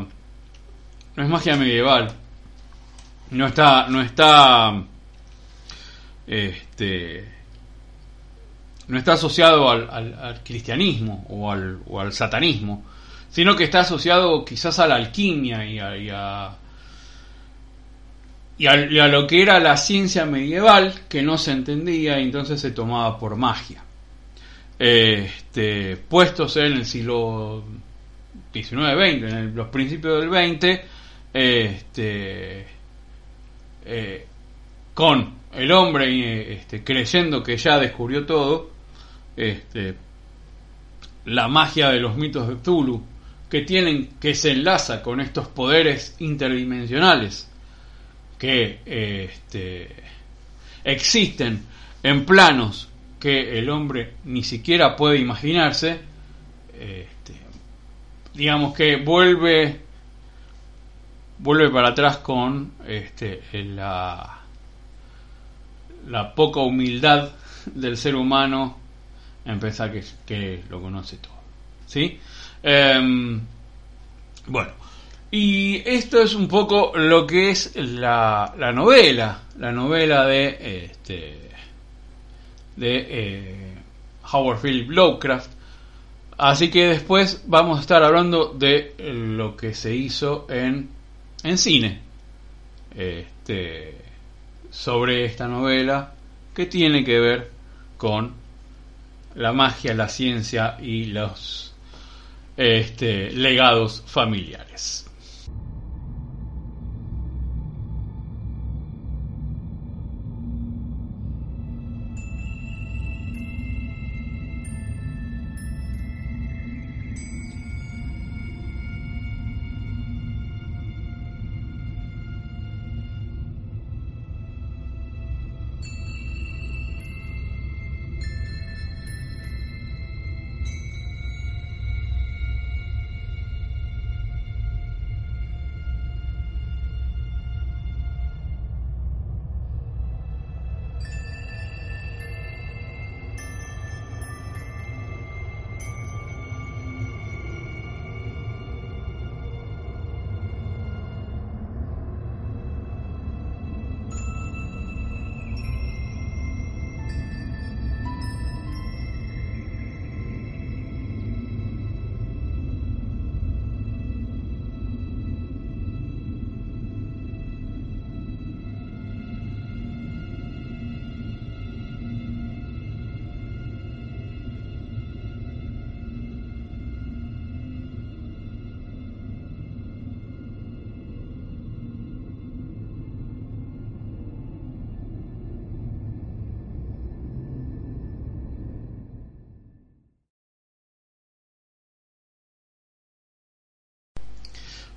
[1.16, 2.10] no es magia medieval.
[3.32, 4.82] No está, no está,
[6.26, 7.34] este,
[8.88, 12.82] no está asociado al, al, cristianismo o al, o al satanismo
[13.36, 16.56] sino que está asociado quizás a la alquimia y a,
[18.56, 22.70] y a, lo que era la ciencia medieval que no se entendía y entonces se
[22.70, 23.84] tomaba por magia.
[24.78, 27.62] Este, puestos en el siglo
[28.54, 30.80] XIX-XX, en los principios del XX,
[31.34, 32.66] este,
[33.84, 34.26] eh,
[34.94, 38.70] con el hombre este, creyendo que ya descubrió todo,
[39.36, 39.94] este,
[41.26, 43.15] la magia de los mitos de Zulu
[43.50, 47.48] que tienen que se enlaza con estos poderes interdimensionales
[48.38, 49.94] que este,
[50.84, 51.64] existen
[52.02, 52.88] en planos
[53.20, 56.00] que el hombre ni siquiera puede imaginarse
[56.72, 57.34] este,
[58.34, 59.80] digamos que vuelve
[61.38, 64.40] vuelve para atrás con este, la
[66.08, 67.30] la poca humildad
[67.66, 68.76] del ser humano
[69.44, 71.35] en pensar que, que lo conoce todo
[71.86, 72.18] ¿sí?
[72.62, 73.40] Em,
[74.46, 74.72] bueno,
[75.30, 81.46] y esto es un poco lo que es la, la novela, la novela de este
[82.76, 83.74] de eh,
[84.32, 85.50] Howard Philip Lovecraft.
[86.38, 90.90] Así que después vamos a estar hablando de lo que se hizo en,
[91.42, 92.00] en cine
[92.94, 93.96] este,
[94.70, 96.12] sobre esta novela
[96.54, 97.50] que tiene que ver
[97.96, 98.34] con
[99.34, 101.65] la magia, la ciencia y los
[102.56, 105.05] este, legados familiares.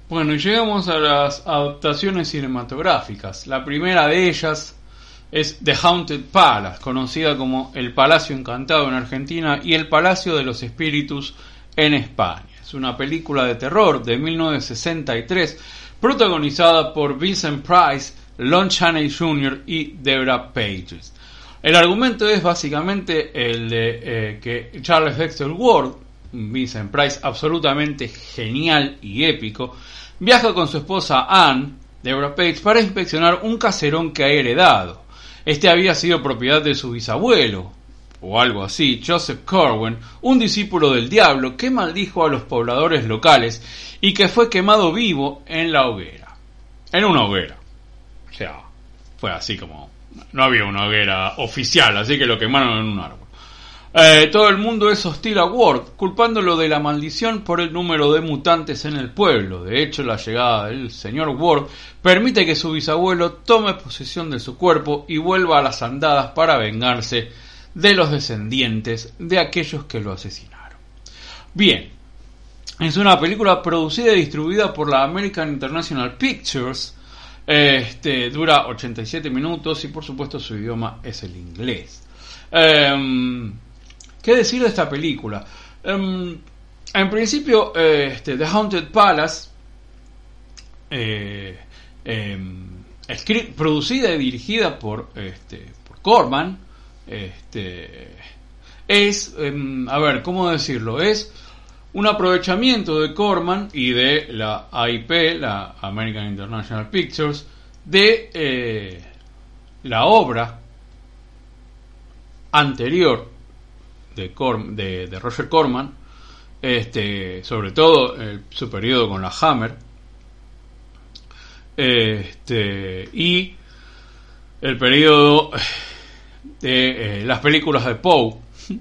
[0.10, 3.46] Bueno, y llegamos a las adaptaciones cinematográficas.
[3.46, 4.76] La primera de ellas
[5.32, 10.44] es The Haunted Palace, conocida como El Palacio Encantado en Argentina y El Palacio de
[10.44, 11.36] los Espíritus
[11.76, 12.48] en España.
[12.60, 15.60] Es una película de terror de 1963
[16.02, 19.62] protagonizada por Vincent Price, Lon Chaney Jr.
[19.68, 21.14] y Deborah Pages.
[21.62, 25.92] El argumento es básicamente el de eh, que Charles Dexter Ward,
[26.32, 29.76] Vincent Price absolutamente genial y épico,
[30.20, 35.04] viaja con su esposa Anne, Deborah Page, para inspeccionar un caserón que ha heredado.
[35.46, 37.72] Este había sido propiedad de su bisabuelo,
[38.22, 43.64] o algo así, Joseph Corwin, un discípulo del diablo que maldijo a los pobladores locales
[44.02, 46.36] y que fue quemado vivo en la hoguera.
[46.92, 47.58] En una hoguera.
[48.30, 48.60] O sea,
[49.18, 49.90] fue así como...
[50.34, 53.29] No había una hoguera oficial, así que lo quemaron en un árbol.
[53.92, 58.14] Eh, todo el mundo es hostil a Ward, culpándolo de la maldición por el número
[58.14, 59.64] de mutantes en el pueblo.
[59.64, 61.66] De hecho, la llegada del señor Ward
[62.02, 66.58] permite que su bisabuelo tome posesión de su cuerpo y vuelva a las andadas para
[66.58, 67.30] vengarse
[67.74, 70.78] de los descendientes de aquellos que lo asesinaron.
[71.56, 71.90] Bien,
[72.80, 76.96] es una película producida y distribuida por la American International Pictures.
[77.46, 82.04] Este, dura 87 minutos y por supuesto su idioma es el inglés.
[82.52, 83.52] Em,
[84.22, 85.46] ¿Qué decir de esta película?
[85.84, 86.38] Em,
[86.94, 89.50] en principio, eh, este, The Haunted Palace,
[90.90, 91.58] eh,
[92.04, 92.84] em,
[93.56, 96.58] producida y dirigida por, este, por Corman,
[97.08, 98.16] este,
[98.88, 101.02] es, em, a ver, ¿cómo decirlo?
[101.02, 101.32] Es
[101.94, 107.48] un aprovechamiento de Corman y de la AIP, la American International Pictures,
[107.86, 109.04] de eh,
[109.84, 110.60] la obra
[112.52, 113.39] anterior
[114.28, 115.94] de, de, Roger Corman,
[116.62, 118.16] este, sobre todo
[118.50, 119.76] su periodo con la Hammer,
[121.78, 123.56] este, y
[124.62, 125.52] el periodo
[126.60, 128.36] de eh, las películas de Poe,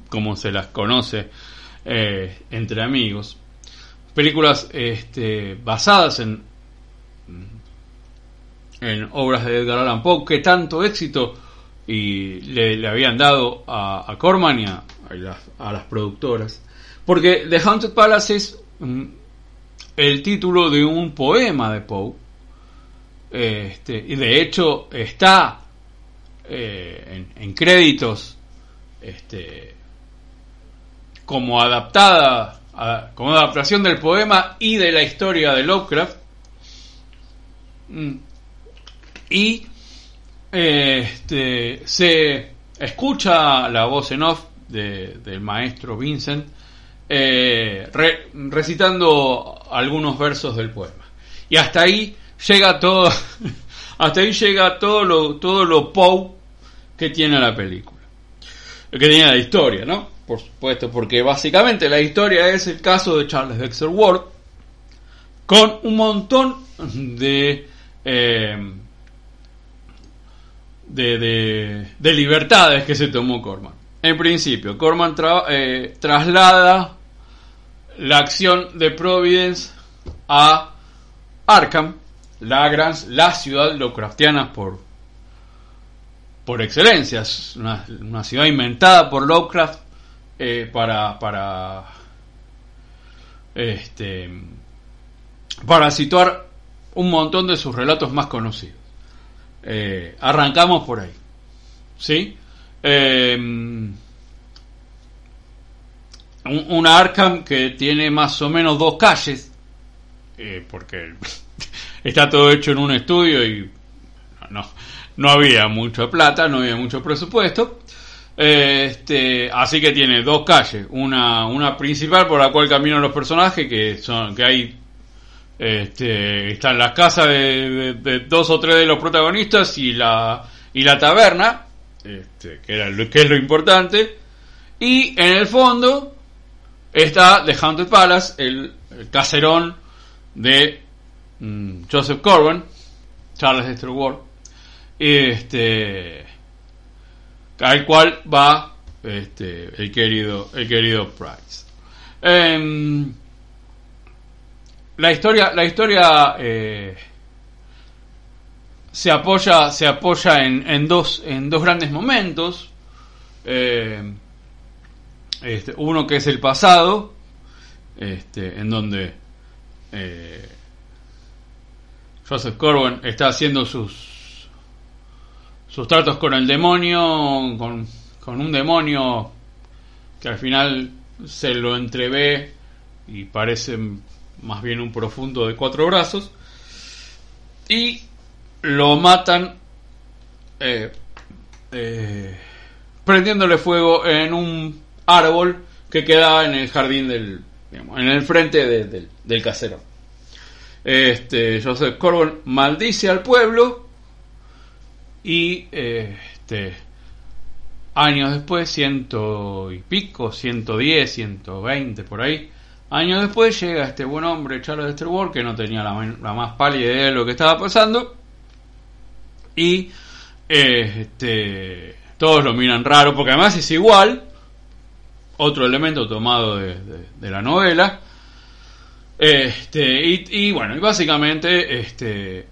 [0.08, 1.28] como se las conoce
[1.84, 3.36] eh, entre amigos,
[4.14, 6.42] películas este, basadas en,
[8.80, 11.34] en obras de Edgar Allan Poe que tanto éxito
[11.86, 16.62] y le, habían dado a, a Corman y a, a las, productoras.
[17.04, 19.04] Porque The Haunted Palace es mm,
[19.96, 22.12] el título de un poema de Poe.
[23.30, 25.60] Este, y de hecho está
[26.48, 28.38] eh, en, créditos
[29.02, 29.74] este,
[31.26, 32.60] como adaptada,
[33.14, 36.16] como adaptación del poema y de la historia de Lovecraft.
[37.88, 38.14] Mm.
[39.30, 39.66] Y
[40.50, 46.46] este, se escucha la voz en off del maestro Vincent,
[47.08, 47.88] eh,
[48.32, 51.04] recitando algunos versos del poema.
[51.48, 52.14] Y hasta ahí
[52.46, 53.10] llega todo,
[53.98, 56.30] hasta ahí llega todo lo, todo lo Poe
[56.96, 58.00] que tiene la película,
[58.90, 60.18] que tiene la historia, ¿no?
[60.28, 64.20] por supuesto, porque básicamente la historia es el caso de Charles Dexter Ward
[65.46, 66.56] con un montón
[67.16, 67.66] de
[68.04, 68.72] eh,
[70.86, 73.72] de, de, libertades que se tomó Corman.
[74.00, 75.14] En principio, Corman
[75.48, 76.96] eh, traslada
[77.98, 79.70] la acción de Providence
[80.28, 80.70] a
[81.46, 81.96] Arkham,
[82.40, 84.78] la, gran, la ciudad Lovecraftiana por,
[86.44, 87.24] por excelencia.
[87.56, 89.80] Una, ciudad inventada por Lovecraft
[90.38, 91.84] eh, para, para,
[93.56, 94.30] este,
[95.66, 96.46] para situar
[96.94, 98.78] un montón de sus relatos más conocidos.
[99.64, 101.12] Eh, arrancamos por ahí.
[101.98, 102.37] ¿Sí?
[102.82, 103.38] Eh,
[106.44, 109.52] una Arkham que tiene más o menos dos calles,
[110.38, 111.14] eh, porque
[112.04, 113.70] está todo hecho en un estudio y
[114.50, 114.66] no,
[115.16, 117.80] no había mucha plata, no había mucho presupuesto.
[118.36, 123.66] Este, así que tiene dos calles, una, una principal por la cual caminan los personajes,
[123.68, 124.78] que son, que hay
[125.58, 130.96] este, están las casas de, dos o tres de los protagonistas y la, y la
[130.96, 131.66] taberna,
[132.04, 134.18] este, que, era lo, que es lo importante.
[134.80, 136.14] Y en el fondo
[136.92, 138.74] está The Haunted Palace, el,
[139.10, 139.76] caserón
[140.34, 140.82] de
[141.40, 142.64] mm, Joseph Corwin,
[143.36, 144.16] Charles Dexter Ward,
[144.98, 146.24] este,
[147.60, 151.66] al cual va este, el querido el querido Price.
[152.20, 153.12] Em,
[154.96, 156.96] la historia, la historia eh,
[158.98, 162.68] se apoya, se apoya en, en, dos, en dos grandes momentos.
[163.44, 164.12] Eh,
[165.40, 167.14] este, uno que es el pasado,
[167.96, 169.14] este, en donde
[169.92, 170.48] eh,
[172.28, 174.48] Joseph Corwin está haciendo sus
[175.68, 177.86] sus tratos con el demonio, con,
[178.18, 179.30] con un demonio
[180.20, 180.90] que al final
[181.24, 182.52] se lo entrevé
[183.06, 183.78] y parece
[184.42, 186.32] más bien un profundo de cuatro brazos,
[187.68, 188.07] y
[188.62, 189.54] lo matan
[190.60, 190.92] eh,
[191.72, 192.36] eh,
[193.04, 197.40] prendiéndole fuego en un árbol que queda en el jardín del,
[197.72, 199.80] en el frente del casero.
[200.84, 203.88] Este, Joseph Corbin maldice al pueblo
[205.24, 206.74] y este,
[207.94, 212.50] años después, ciento y pico, ciento diez, ciento veinte por ahí,
[212.90, 217.04] Años después llega este buen hombre, Charles Ward, que no tenía la, más pálida idea
[217.06, 218.16] de lo que estaba pasando.
[219.58, 219.90] Y
[220.48, 224.22] este, todos lo miran raro, porque además es igual.
[225.38, 228.00] Otro elemento tomado de, la novela.
[229.18, 232.46] Este, y, bueno, y básicamente este,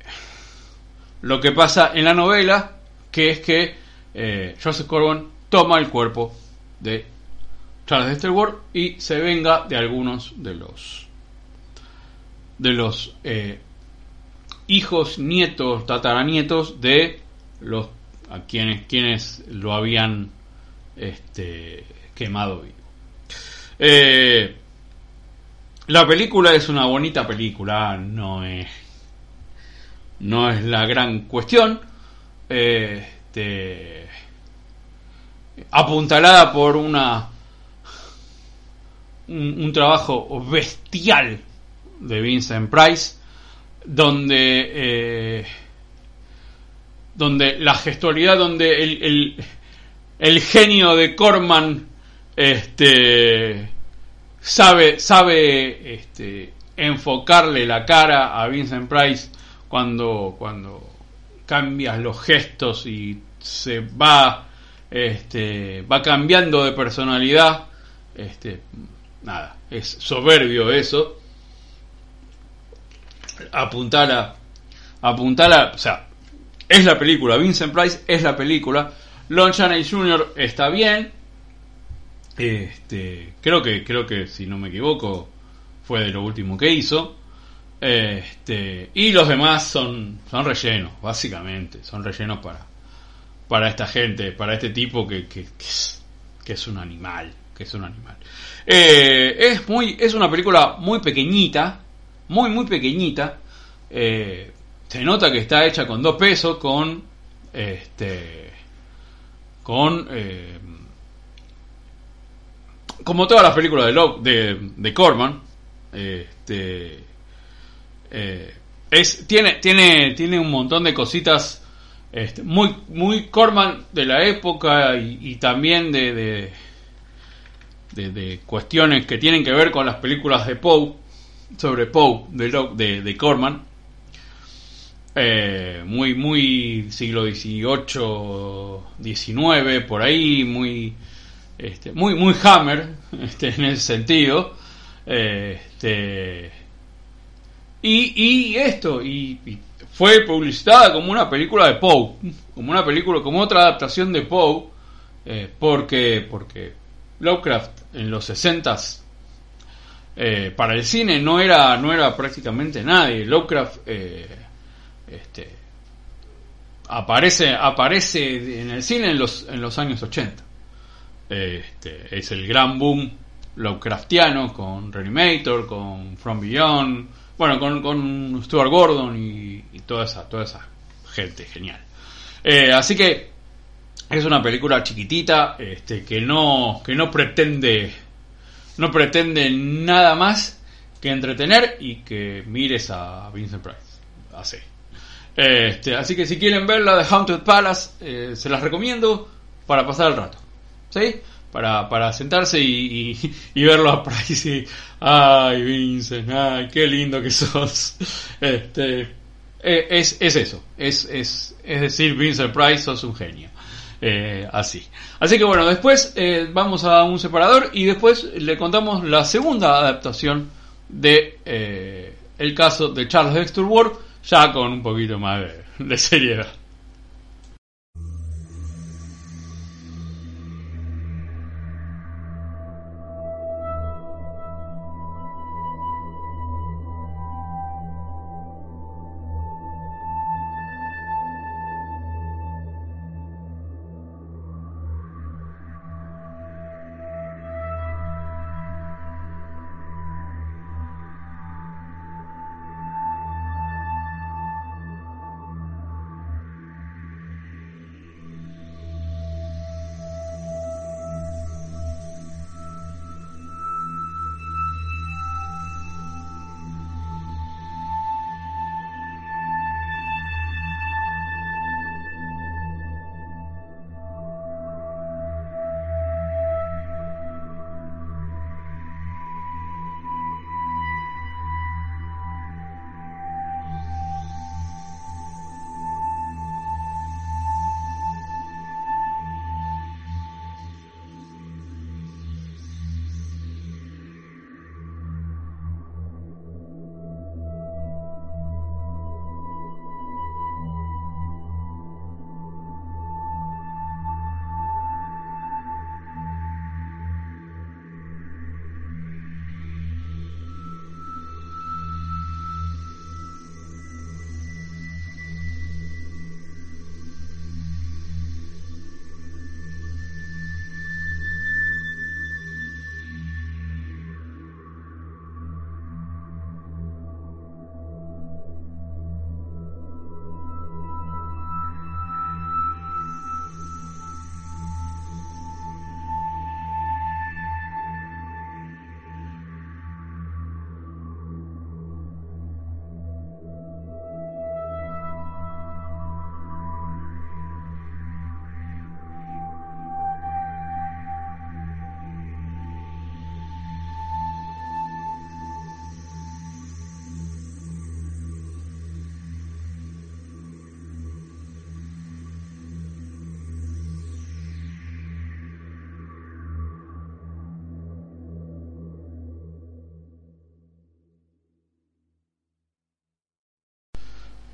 [1.23, 2.73] lo que pasa en la novela,
[3.13, 3.75] que es que
[4.15, 6.35] eh, Joseph Corbin toma el cuerpo
[6.81, 7.05] de
[7.87, 11.07] Charles Dexter Ward y se venga de algunos de los
[12.59, 13.61] de los eh,
[14.69, 17.21] hijos, nietos, tataranietos de
[17.61, 17.89] los
[18.31, 20.31] a quienes quienes lo habían
[20.97, 22.75] este, quemado vivo.
[23.79, 24.57] Eh,
[25.87, 28.67] la película es una bonita película, no es
[30.21, 31.81] no es la gran cuestión.
[32.49, 34.07] Este,
[35.71, 37.29] apuntalada por una
[39.29, 41.41] un, trabajo bestial
[42.01, 43.17] de Vincent Price,
[43.87, 45.47] donde, eh,
[47.15, 49.37] donde la gestualidad, donde el,
[50.19, 51.87] el, genio de Corman
[52.35, 53.69] este,
[54.41, 59.31] sabe, sabe este, enfocarle la cara a Vincent Price
[59.69, 60.91] cuando, cuando
[61.47, 64.49] cambias los gestos y se va,
[64.91, 67.67] este, va cambiando de personalidad.
[68.17, 68.63] Este,
[69.23, 71.21] nada, es soberbio eso.
[73.53, 74.35] Apuntala,
[75.03, 76.07] apuntala, o sea,
[76.69, 78.93] es la película, Vincent Price es la película,
[79.29, 80.35] Lon Chaney Jr.
[80.37, 81.13] está bien,
[82.37, 85.29] este, creo que, creo que si no me equivoco,
[85.85, 87.17] fue de lo último que hizo.
[87.81, 92.67] Este, y los demás son, son rellenos, básicamente, son rellenos para,
[93.49, 95.47] para esta gente, para este tipo que, que,
[96.45, 98.17] que es un animal que es un animal.
[98.67, 101.81] Eh, es, muy, es una película muy pequeñita,
[102.29, 103.39] muy, muy pequeñita.
[103.91, 104.53] Eh,
[104.89, 107.03] se nota que está hecha con dos pesos, con
[107.53, 108.51] este,
[109.63, 110.59] con eh,
[113.05, 115.41] como todas las películas de, de, de Corman,
[115.93, 117.05] este,
[118.91, 121.63] es, tiene, tiene, tiene un montón de cositas
[122.13, 126.53] este, muy, muy Corman de la época y, también de
[128.05, 130.93] de, cuestiones que tienen que ver con las películas de Poe,
[131.57, 133.63] sobre Poe, de, de, de Corman.
[135.15, 140.93] Eh, muy, muy siglo XVIII, XIX, por ahí, muy,
[141.57, 142.89] este, muy, muy Hammer,
[143.23, 144.55] este, en ese sentido.
[145.07, 146.51] Este,
[147.81, 149.59] y, y esto, y,
[149.93, 152.17] fue publicitada como una película de Poe,
[152.55, 154.65] como una película, como otra adaptación de Poe,
[155.25, 156.75] eh, porque, porque
[157.21, 158.77] Lovecraft en los 60
[160.17, 163.25] eh, para el cine no era, no era prácticamente nadie.
[163.25, 164.27] Lovecraft eh,
[165.07, 165.49] este,
[166.89, 170.43] aparece, aparece en el cine en los, en los años 80.
[171.29, 173.11] Este, es el gran boom
[173.57, 177.09] Lovecraftiano con Reanimator, con From Beyond,
[177.39, 180.67] bueno, con, con Stuart Gordon y, toda esa, toda esa
[181.11, 181.81] gente genial.
[182.43, 183.31] Eh, así que
[184.09, 187.93] es una película chiquitita, este, que no, que no pretende,
[188.79, 190.61] no pretende nada más
[191.01, 193.79] que entretener y que mires a Vincent Price.
[194.35, 194.59] Así.
[195.37, 199.29] Este, así que si quieren ver la de Haunted Palace, eh, se las recomiendo
[199.67, 200.39] para pasar el rato.
[200.91, 201.21] ¿Sí?
[201.57, 203.19] para, para sentarse y,
[203.55, 204.67] y, verlo a Price y,
[205.01, 207.97] ay Vincent, ay, qué lindo que sos.
[208.41, 209.09] Este,
[209.63, 213.49] e, es, es eso, es, es, es decir, Vincent Price, sos un genio.
[214.01, 214.87] Eh, así.
[215.21, 219.79] Así que bueno, después eh, vamos a un separador y después le contamos la segunda
[219.79, 220.51] adaptación
[220.89, 223.93] de eh, el caso de Charles Dexter Ward,
[224.25, 225.45] ya con un poquito más
[225.79, 226.49] de seriedad.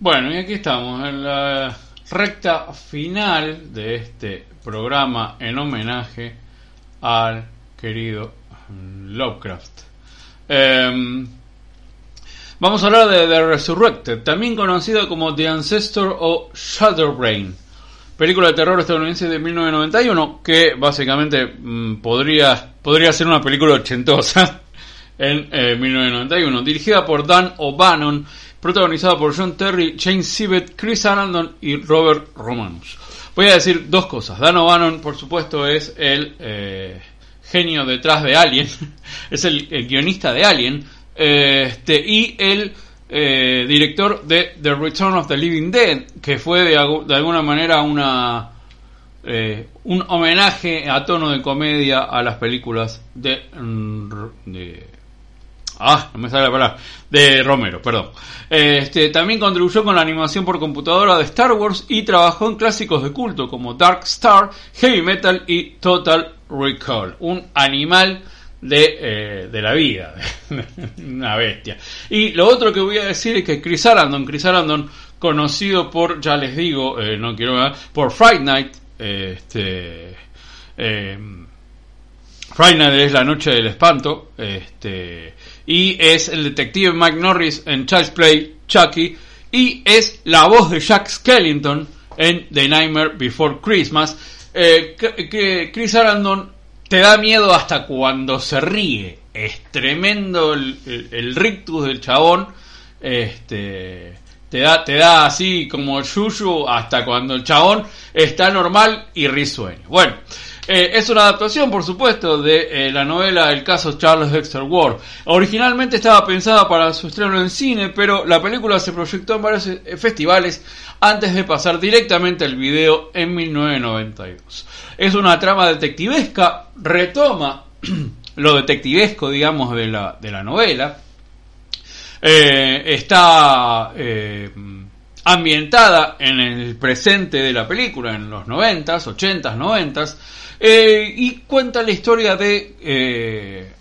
[0.03, 1.77] Bueno, y aquí estamos en la
[2.11, 6.35] recta final de este programa en homenaje
[7.03, 7.45] al
[7.81, 8.33] querido
[9.07, 9.71] Lovecraft.
[10.49, 11.25] Em,
[12.59, 17.55] vamos a hablar de The Resurrected, también conocido como The Ancestor o Shadowbrain,
[18.17, 24.63] película de terror estadounidense de 1991 que básicamente mm, podría, podría ser una película ochentosa
[25.17, 25.49] en
[25.81, 28.27] 1991, eh, dirigida por Dan O'Bannon
[28.63, 32.97] protagonizada por John Terry, Jane Sibbett, Chris Araldon y Robert Romanus.
[33.35, 34.39] Voy a decir dos cosas.
[34.39, 37.03] Dan O'Bannon, por supuesto, es el eh,
[37.43, 38.69] genio detrás de Alien,
[39.31, 42.73] es el, guionista de Alien, este, y el
[43.09, 48.49] eh, director de The Return of the Living Dead, que fue de, alguna manera una
[49.25, 53.43] eh, un homenaje a tono de comedia a las películas de,
[54.47, 54.87] de
[55.85, 56.77] Ah, no me sale la palabra.
[57.11, 58.11] De Romero, perdón.
[58.49, 63.03] Este, también contribuyó con la animación por computadora de Star Wars y trabajó en clásicos
[63.03, 67.17] de culto como Dark Star, Heavy Metal y Total Recall.
[67.21, 68.23] Un animal
[68.61, 70.15] de, eh, de la vida.
[70.99, 71.77] Una bestia.
[72.11, 76.21] Y lo otro que voy a decir es que Chris Arandon, Chris Arandon, conocido por,
[76.21, 80.17] ya les digo, eh, no quiero ver, por Friday Night, este.
[82.55, 85.35] Friday es la noche del espanto, este
[85.67, 89.17] y es el detective Mike Norris en Child's Play, Chucky,
[89.51, 94.17] y es la voz de Jack Skellington en The Nightmare Before Christmas.
[94.53, 96.51] Eh, que, Chris Arandon
[96.89, 99.19] te da miedo hasta cuando se ríe.
[99.33, 102.49] Es tremendo el, rictus del chabón.
[103.01, 104.15] Este,
[104.49, 109.27] te da, te da así como el yuyu hasta cuando el chabón está normal y
[109.27, 109.89] risueño.
[109.89, 110.17] Bueno,
[110.69, 114.99] eh, es una adaptación, por supuesto, de eh, la novela El caso Charles Dexter Ward.
[115.25, 119.67] Originalmente estaba pensada para su estreno en cine, pero la película se proyectó en varios
[119.67, 120.65] eh, festivales
[121.01, 124.67] antes de pasar directamente al video en 1992.
[124.99, 127.65] Es una trama detectivesca, retoma
[128.37, 130.97] lo detectivesco, digamos, de la, de la novela.
[132.23, 133.93] está
[135.25, 140.17] ambientada en el presente de la película, en los 90s, 80s, 90s,
[140.65, 143.73] eh, y cuenta la historia de eh,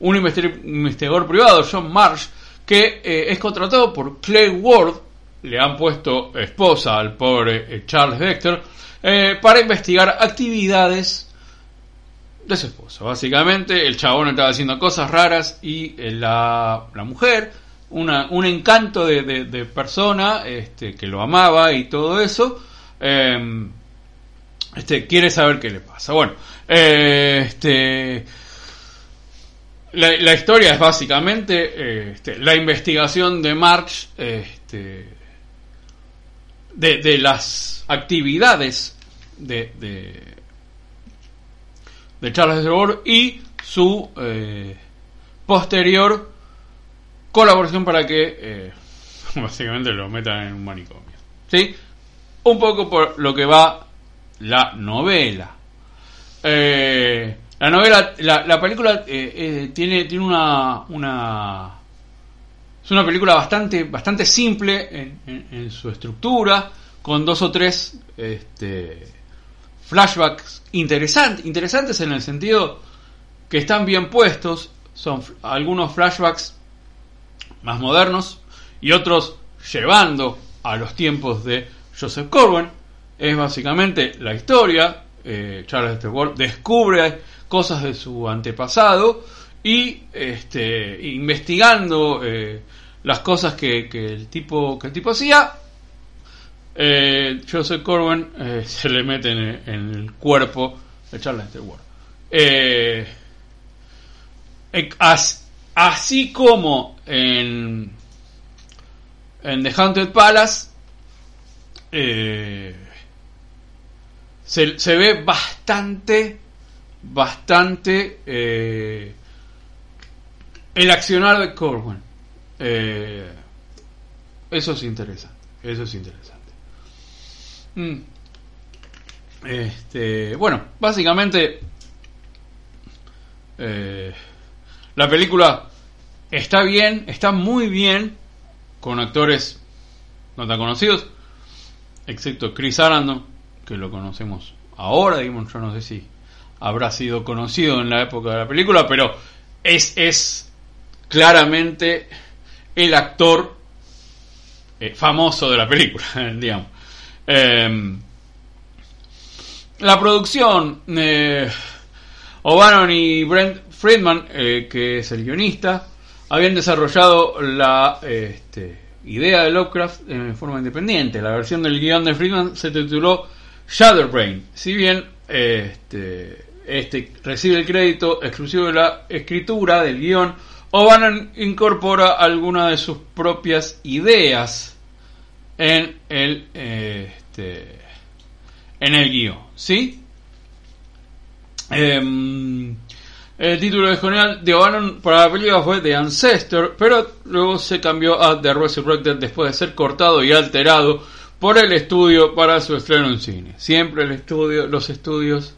[0.00, 2.26] un investigador privado, John Marsh,
[2.66, 4.96] que eh, es contratado por Clay Ward,
[5.44, 8.60] le han puesto esposa al pobre Charles Dexter,
[9.40, 11.32] para investigar actividades
[12.44, 13.04] de su esposa.
[13.04, 17.50] Básicamente, el chabón estaba haciendo cosas raras y la, mujer,
[17.88, 22.60] una, un encanto de, persona este, que lo amaba y todo eso,
[24.76, 26.12] este, quiere saber qué le pasa.
[26.12, 26.34] Bueno,
[26.68, 28.26] eh, este,
[29.92, 35.08] la, historia es básicamente eh, este, la investigación de March este,
[36.74, 38.98] de, las actividades
[39.38, 39.72] de,
[42.20, 44.76] de, Charles de y su eh,
[45.46, 46.32] posterior
[47.32, 48.72] colaboración para que
[49.36, 51.16] básicamente lo metan en un manicomio.
[51.48, 51.74] ¿Sí?
[52.42, 53.85] Un poco por lo que va
[54.40, 55.50] la novela.
[56.42, 61.72] Eh, la novela, la, película eh, eh, tiene, tiene una, una.
[62.84, 66.70] Es una película bastante, bastante simple en, su estructura,
[67.02, 69.12] con dos o tres este,
[69.86, 72.80] flashbacks interesantes, interesantes en el sentido
[73.48, 74.70] que están bien puestos.
[74.94, 76.54] Son algunos flashbacks
[77.62, 78.40] más modernos
[78.80, 79.36] y otros
[79.72, 81.68] llevando a los tiempos de
[81.98, 82.68] Joseph Corwin
[83.18, 85.02] es básicamente la historia.
[85.24, 89.24] Eh, Charles Stewart descubre cosas de su antepasado
[89.62, 92.62] y este, investigando eh,
[93.02, 95.52] las cosas que, el tipo que el tipo hacía,
[96.74, 100.78] eh, Joseph Corwin eh, se le mete en, el cuerpo
[101.10, 101.80] de Charles Stewart.
[105.74, 107.90] así como en,
[109.42, 110.68] en The Haunted Palace,
[111.92, 112.85] eh,
[114.46, 116.38] se, ve bastante,
[117.02, 119.14] bastante eh,
[120.74, 122.00] el accionar de Corwin.
[122.58, 123.32] Eh,
[124.50, 126.52] eso es interesante, eso es interesante.
[127.74, 127.96] Mm.
[129.44, 131.60] Este, bueno, básicamente
[133.58, 134.14] eh,
[134.94, 135.68] la película
[136.30, 138.16] está bien, está muy bien,
[138.80, 139.60] con actores
[140.36, 141.06] no tan conocidos,
[142.06, 143.35] excepto Chris Arandon,
[143.66, 146.06] que lo conocemos ahora, digamos, yo no sé si
[146.60, 149.14] habrá sido conocido en la época de la película, pero
[149.62, 150.52] es, es
[151.08, 152.08] claramente
[152.74, 153.56] el actor
[154.78, 156.04] eh, famoso de la película,
[156.36, 156.68] digamos.
[157.26, 158.00] Em,
[159.80, 161.50] la producción, eh,
[162.42, 165.88] O'Bannon y Brent Friedman, eh, que es el guionista,
[166.28, 171.20] habían desarrollado la este, idea de Lovecraft en forma independiente.
[171.20, 173.28] La versión del guion de Friedman se tituló
[173.68, 180.34] Shadowbrain, si bien este, este recibe el crédito exclusivo de la escritura del guion,
[180.70, 184.76] O'Bannon incorpora algunas de sus propias ideas
[185.58, 187.78] en el este,
[188.80, 190.02] en el guion, ¿sí?
[191.70, 192.76] Em,
[193.38, 198.22] el título original de O'Bannon para la película fue The Ancestor, pero luego se cambió
[198.22, 201.02] a The Resurrected después de ser cortado y alterado
[201.38, 203.54] por el estudio para su estreno en cine.
[203.56, 205.54] Siempre el estudio, los estudios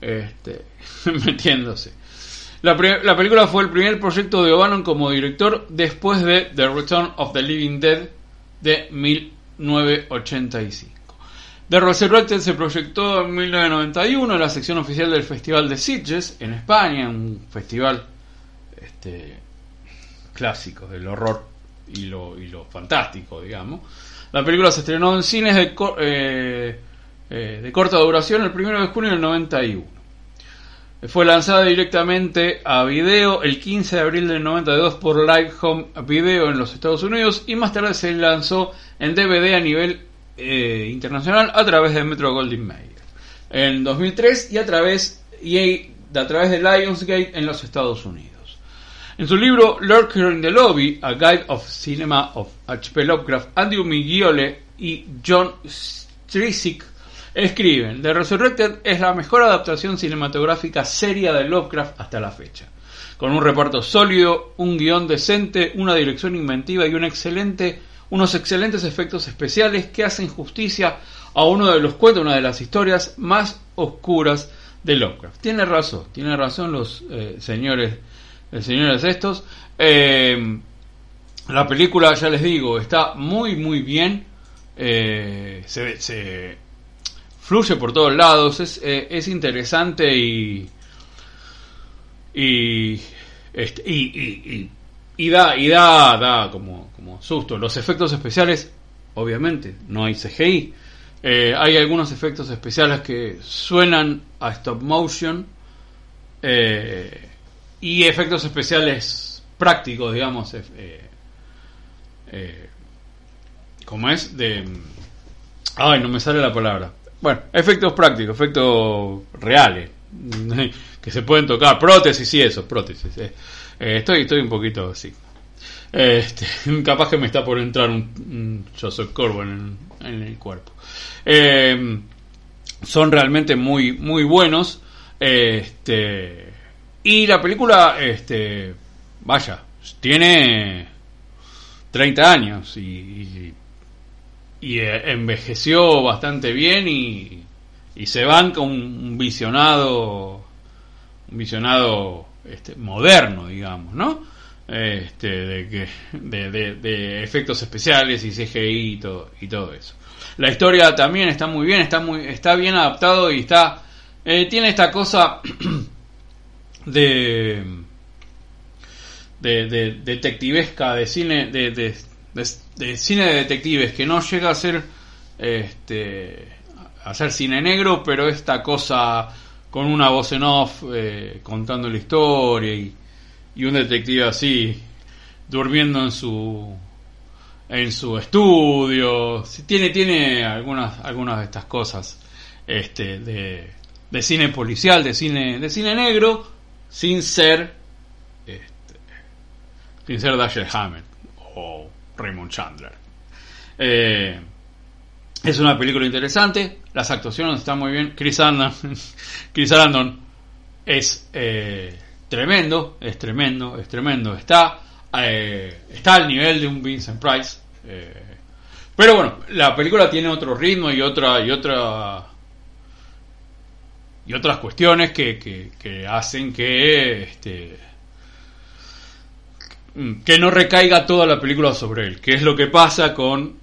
[0.00, 0.64] este,
[1.24, 1.92] metiéndose.
[2.62, 7.12] La, la, película fue el primer proyecto de O'Bannon como director después de The Return
[7.16, 8.08] of the Living Dead
[8.60, 10.98] de 1985.
[11.68, 16.54] The Resurrected se proyectó en 1991 en la sección oficial del Festival de Sitges en
[16.54, 18.06] España, un festival
[18.80, 19.36] este,
[20.32, 21.46] clásico del horror
[21.88, 23.80] y lo, y lo fantástico, digamos.
[24.32, 26.80] La película se estrenó en cines de, eh,
[27.30, 29.98] eh, de corta duración el 1 de junio del 91.
[31.06, 36.50] Fue lanzada directamente a video el 15 de abril del 92 por Live Home Video
[36.50, 40.00] en los Estados Unidos y más tarde se lanzó en DVD a nivel
[40.36, 42.98] eh, internacional a través de Metro Goldwyn Mayer
[43.50, 48.37] en 2003 y a través, y a través de Lionsgate en los Estados Unidos.
[49.18, 53.04] En su libro Lurker in the Lobby, A Guide of Cinema of H.P.
[53.04, 56.84] Lovecraft, Andrew Migiole y John Strisik
[57.34, 62.68] escriben, The Resurrected es la mejor adaptación cinematográfica seria de Lovecraft hasta la fecha.
[63.16, 68.84] Con un reparto sólido, un guion decente, una dirección inventiva y un excelente unos excelentes
[68.84, 70.98] efectos especiales que hacen justicia
[71.34, 74.48] a uno de los cuentos, una de las historias más oscuras
[74.84, 75.40] de Lovecraft.
[75.40, 77.96] Tiene razón, tiene razón los eh, señores,
[78.52, 79.44] eh, señores estos.
[79.78, 80.58] Eh,
[81.48, 84.24] la película, ya les digo, está muy muy bien.
[84.76, 86.56] se,
[87.40, 90.68] fluye por todos lados, es, es interesante y
[92.34, 93.00] y,
[93.52, 94.70] este, y,
[95.16, 97.58] y da, y da, da como, como susto.
[97.58, 98.70] Los efectos especiales,
[99.14, 100.72] obviamente, no hay CGI.
[101.22, 105.44] Eh, hay algunos efectos especiales que suenan a stop motion
[106.40, 107.27] eh,
[107.80, 111.00] y efectos especiales prácticos, digamos, eh,
[112.28, 112.68] eh,
[113.84, 114.64] como es de...
[115.76, 116.92] Ay, no me sale la palabra.
[117.20, 119.90] Bueno, efectos prácticos, efectos reales,
[121.02, 123.16] que se pueden tocar, prótesis y eso, prótesis.
[123.18, 123.32] Eh,
[123.78, 125.12] estoy, estoy un poquito así.
[125.92, 126.46] Este,
[126.84, 130.72] capaz que me está por entrar un, Joseph Corbin en, el cuerpo.
[132.82, 134.80] Son realmente muy, muy buenos.
[135.18, 136.57] Este,
[137.02, 138.74] y la película, este,
[139.20, 139.62] vaya,
[140.00, 140.88] tiene
[141.90, 143.54] 30 años y,
[144.60, 147.42] y, envejeció bastante bien y,
[147.94, 150.44] y se van con un visionado,
[151.30, 154.22] un visionado este, moderno, digamos, ¿no?
[154.68, 159.94] Este, de, que, de, efectos especiales y CGI y todo, y todo eso.
[160.36, 163.82] La historia también está muy bien, está muy, está bien adaptado y está,
[164.24, 165.40] eh, tiene esta cosa
[166.92, 167.64] de,
[169.40, 174.82] de, detectivesca, de cine, de, de, cine de detectives que no llega a ser,
[175.38, 176.48] este,
[177.04, 179.28] a cine negro, pero esta cosa
[179.70, 182.94] con una voz en off eh, contando la historia y,
[183.54, 184.82] y, un detective así
[185.48, 186.74] durmiendo en su
[187.68, 189.44] en su estudio.
[189.66, 192.18] Tiene tiene algunas algunas de estas cosas
[192.66, 193.70] este de,
[194.10, 196.57] de cine policial de cine de cine negro
[196.88, 197.74] sin ser
[198.46, 198.94] este,
[200.06, 201.04] sin ser Dashiell Hammett
[201.54, 202.92] o Raymond Chandler
[203.78, 204.40] eh,
[205.44, 208.12] es una película interesante, las actuaciones están muy bien.
[208.16, 208.72] Chris Andon,
[209.52, 210.18] Chris Andon
[210.84, 211.96] es eh,
[212.28, 214.34] tremendo, es tremendo, es tremendo.
[214.34, 214.80] Está,
[215.16, 217.58] eh, está al nivel de un Vincent Price.
[218.96, 222.26] Pero bueno, la película tiene otro ritmo y otra y otra
[224.28, 227.78] y otras cuestiones que, que, hacen que este
[230.24, 233.60] que no recaiga toda la película sobre él, que es lo que pasa con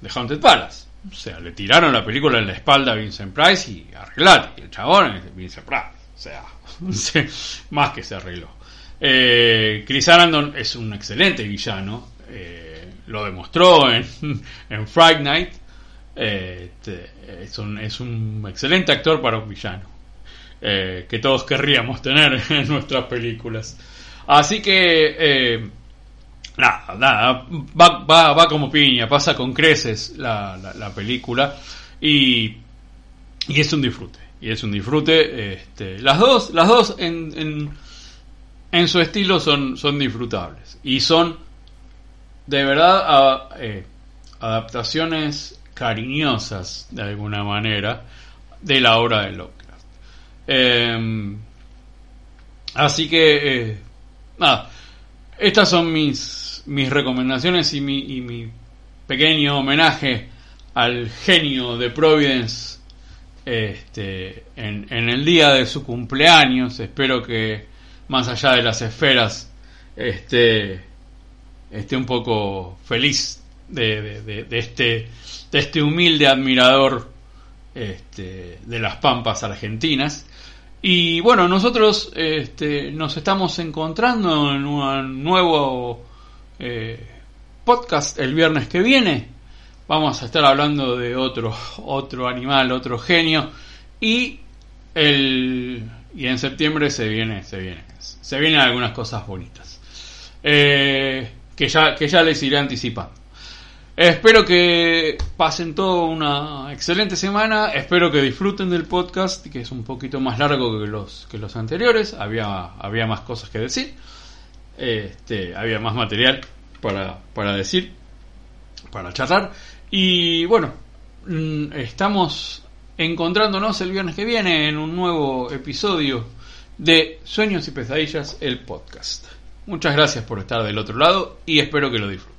[0.00, 0.86] The Haunted Palace.
[1.10, 4.62] O sea, le tiraron la película en la espalda a Vincent Price y arreglate.
[4.62, 5.98] El chabón es Vincent Price.
[6.16, 7.26] O sea,
[7.70, 8.48] más que se arregló.
[9.00, 12.12] Eh, Chris Arandon es un excelente villano.
[12.30, 14.06] Eh, lo demostró en,
[14.70, 15.50] en Fright Night.
[16.20, 17.10] Eh, este,
[17.44, 19.88] es, un, es, un, excelente actor para un villano.
[20.60, 23.78] Eh, que todos querríamos tener en nuestras películas.
[24.26, 25.70] Así que
[26.58, 27.46] Nada, nada,
[27.80, 31.54] va, va, va como piña, pasa con creces la, la, película
[32.00, 32.46] y,
[33.46, 37.70] y, es un disfrute, y es un disfrute, este, las dos, las dos en, en,
[38.72, 41.36] en, su estilo son, son disfrutables y son
[42.48, 43.86] de verdad eh,
[44.40, 48.02] adaptaciones cariñosas de alguna manera
[48.60, 49.86] de la obra de Lovecraft.
[50.46, 51.38] Em,
[52.74, 53.78] así que, eh,
[54.38, 54.70] nada,
[55.38, 58.48] estas son mis mis recomendaciones y mi, mi
[59.06, 60.28] pequeño homenaje
[60.74, 62.78] al genio de Providence
[63.44, 66.78] este, en, en, el día de su cumpleaños.
[66.78, 67.66] Espero que
[68.08, 69.50] más allá de las esferas
[69.96, 70.82] esté,
[71.70, 75.08] esté un poco feliz de, de, de, este,
[75.52, 77.08] este humilde admirador
[77.74, 80.26] este, de las Pampas argentinas.
[80.80, 86.04] Y bueno, nosotros este, nos estamos encontrando en un nuevo
[86.58, 87.04] eh,
[87.64, 89.28] podcast el viernes que viene.
[89.88, 93.50] Vamos a estar hablando de otro, otro animal, otro genio.
[94.00, 94.40] Y
[94.94, 99.80] el y en septiembre se viene, se viene, se vienen algunas cosas bonitas.
[100.42, 103.12] Eh, que ya, que ya les iré anticipando.
[104.00, 107.72] Espero que pasen toda una excelente semana.
[107.72, 111.56] Espero que disfruten del podcast, que es un poquito más largo que los, que los
[111.56, 112.14] anteriores.
[112.14, 113.94] Había, había más cosas que decir.
[114.76, 116.42] Este, había más material
[116.80, 117.92] para, para decir,
[118.92, 119.50] para charlar.
[119.90, 120.74] Y bueno,
[121.26, 122.62] mm, estamos
[122.96, 126.24] encontrándonos el viernes que viene en un nuevo episodio
[126.78, 129.26] de Sueños y Pesadillas, el podcast.
[129.66, 132.37] Muchas gracias por estar del otro lado y espero que lo disfruten.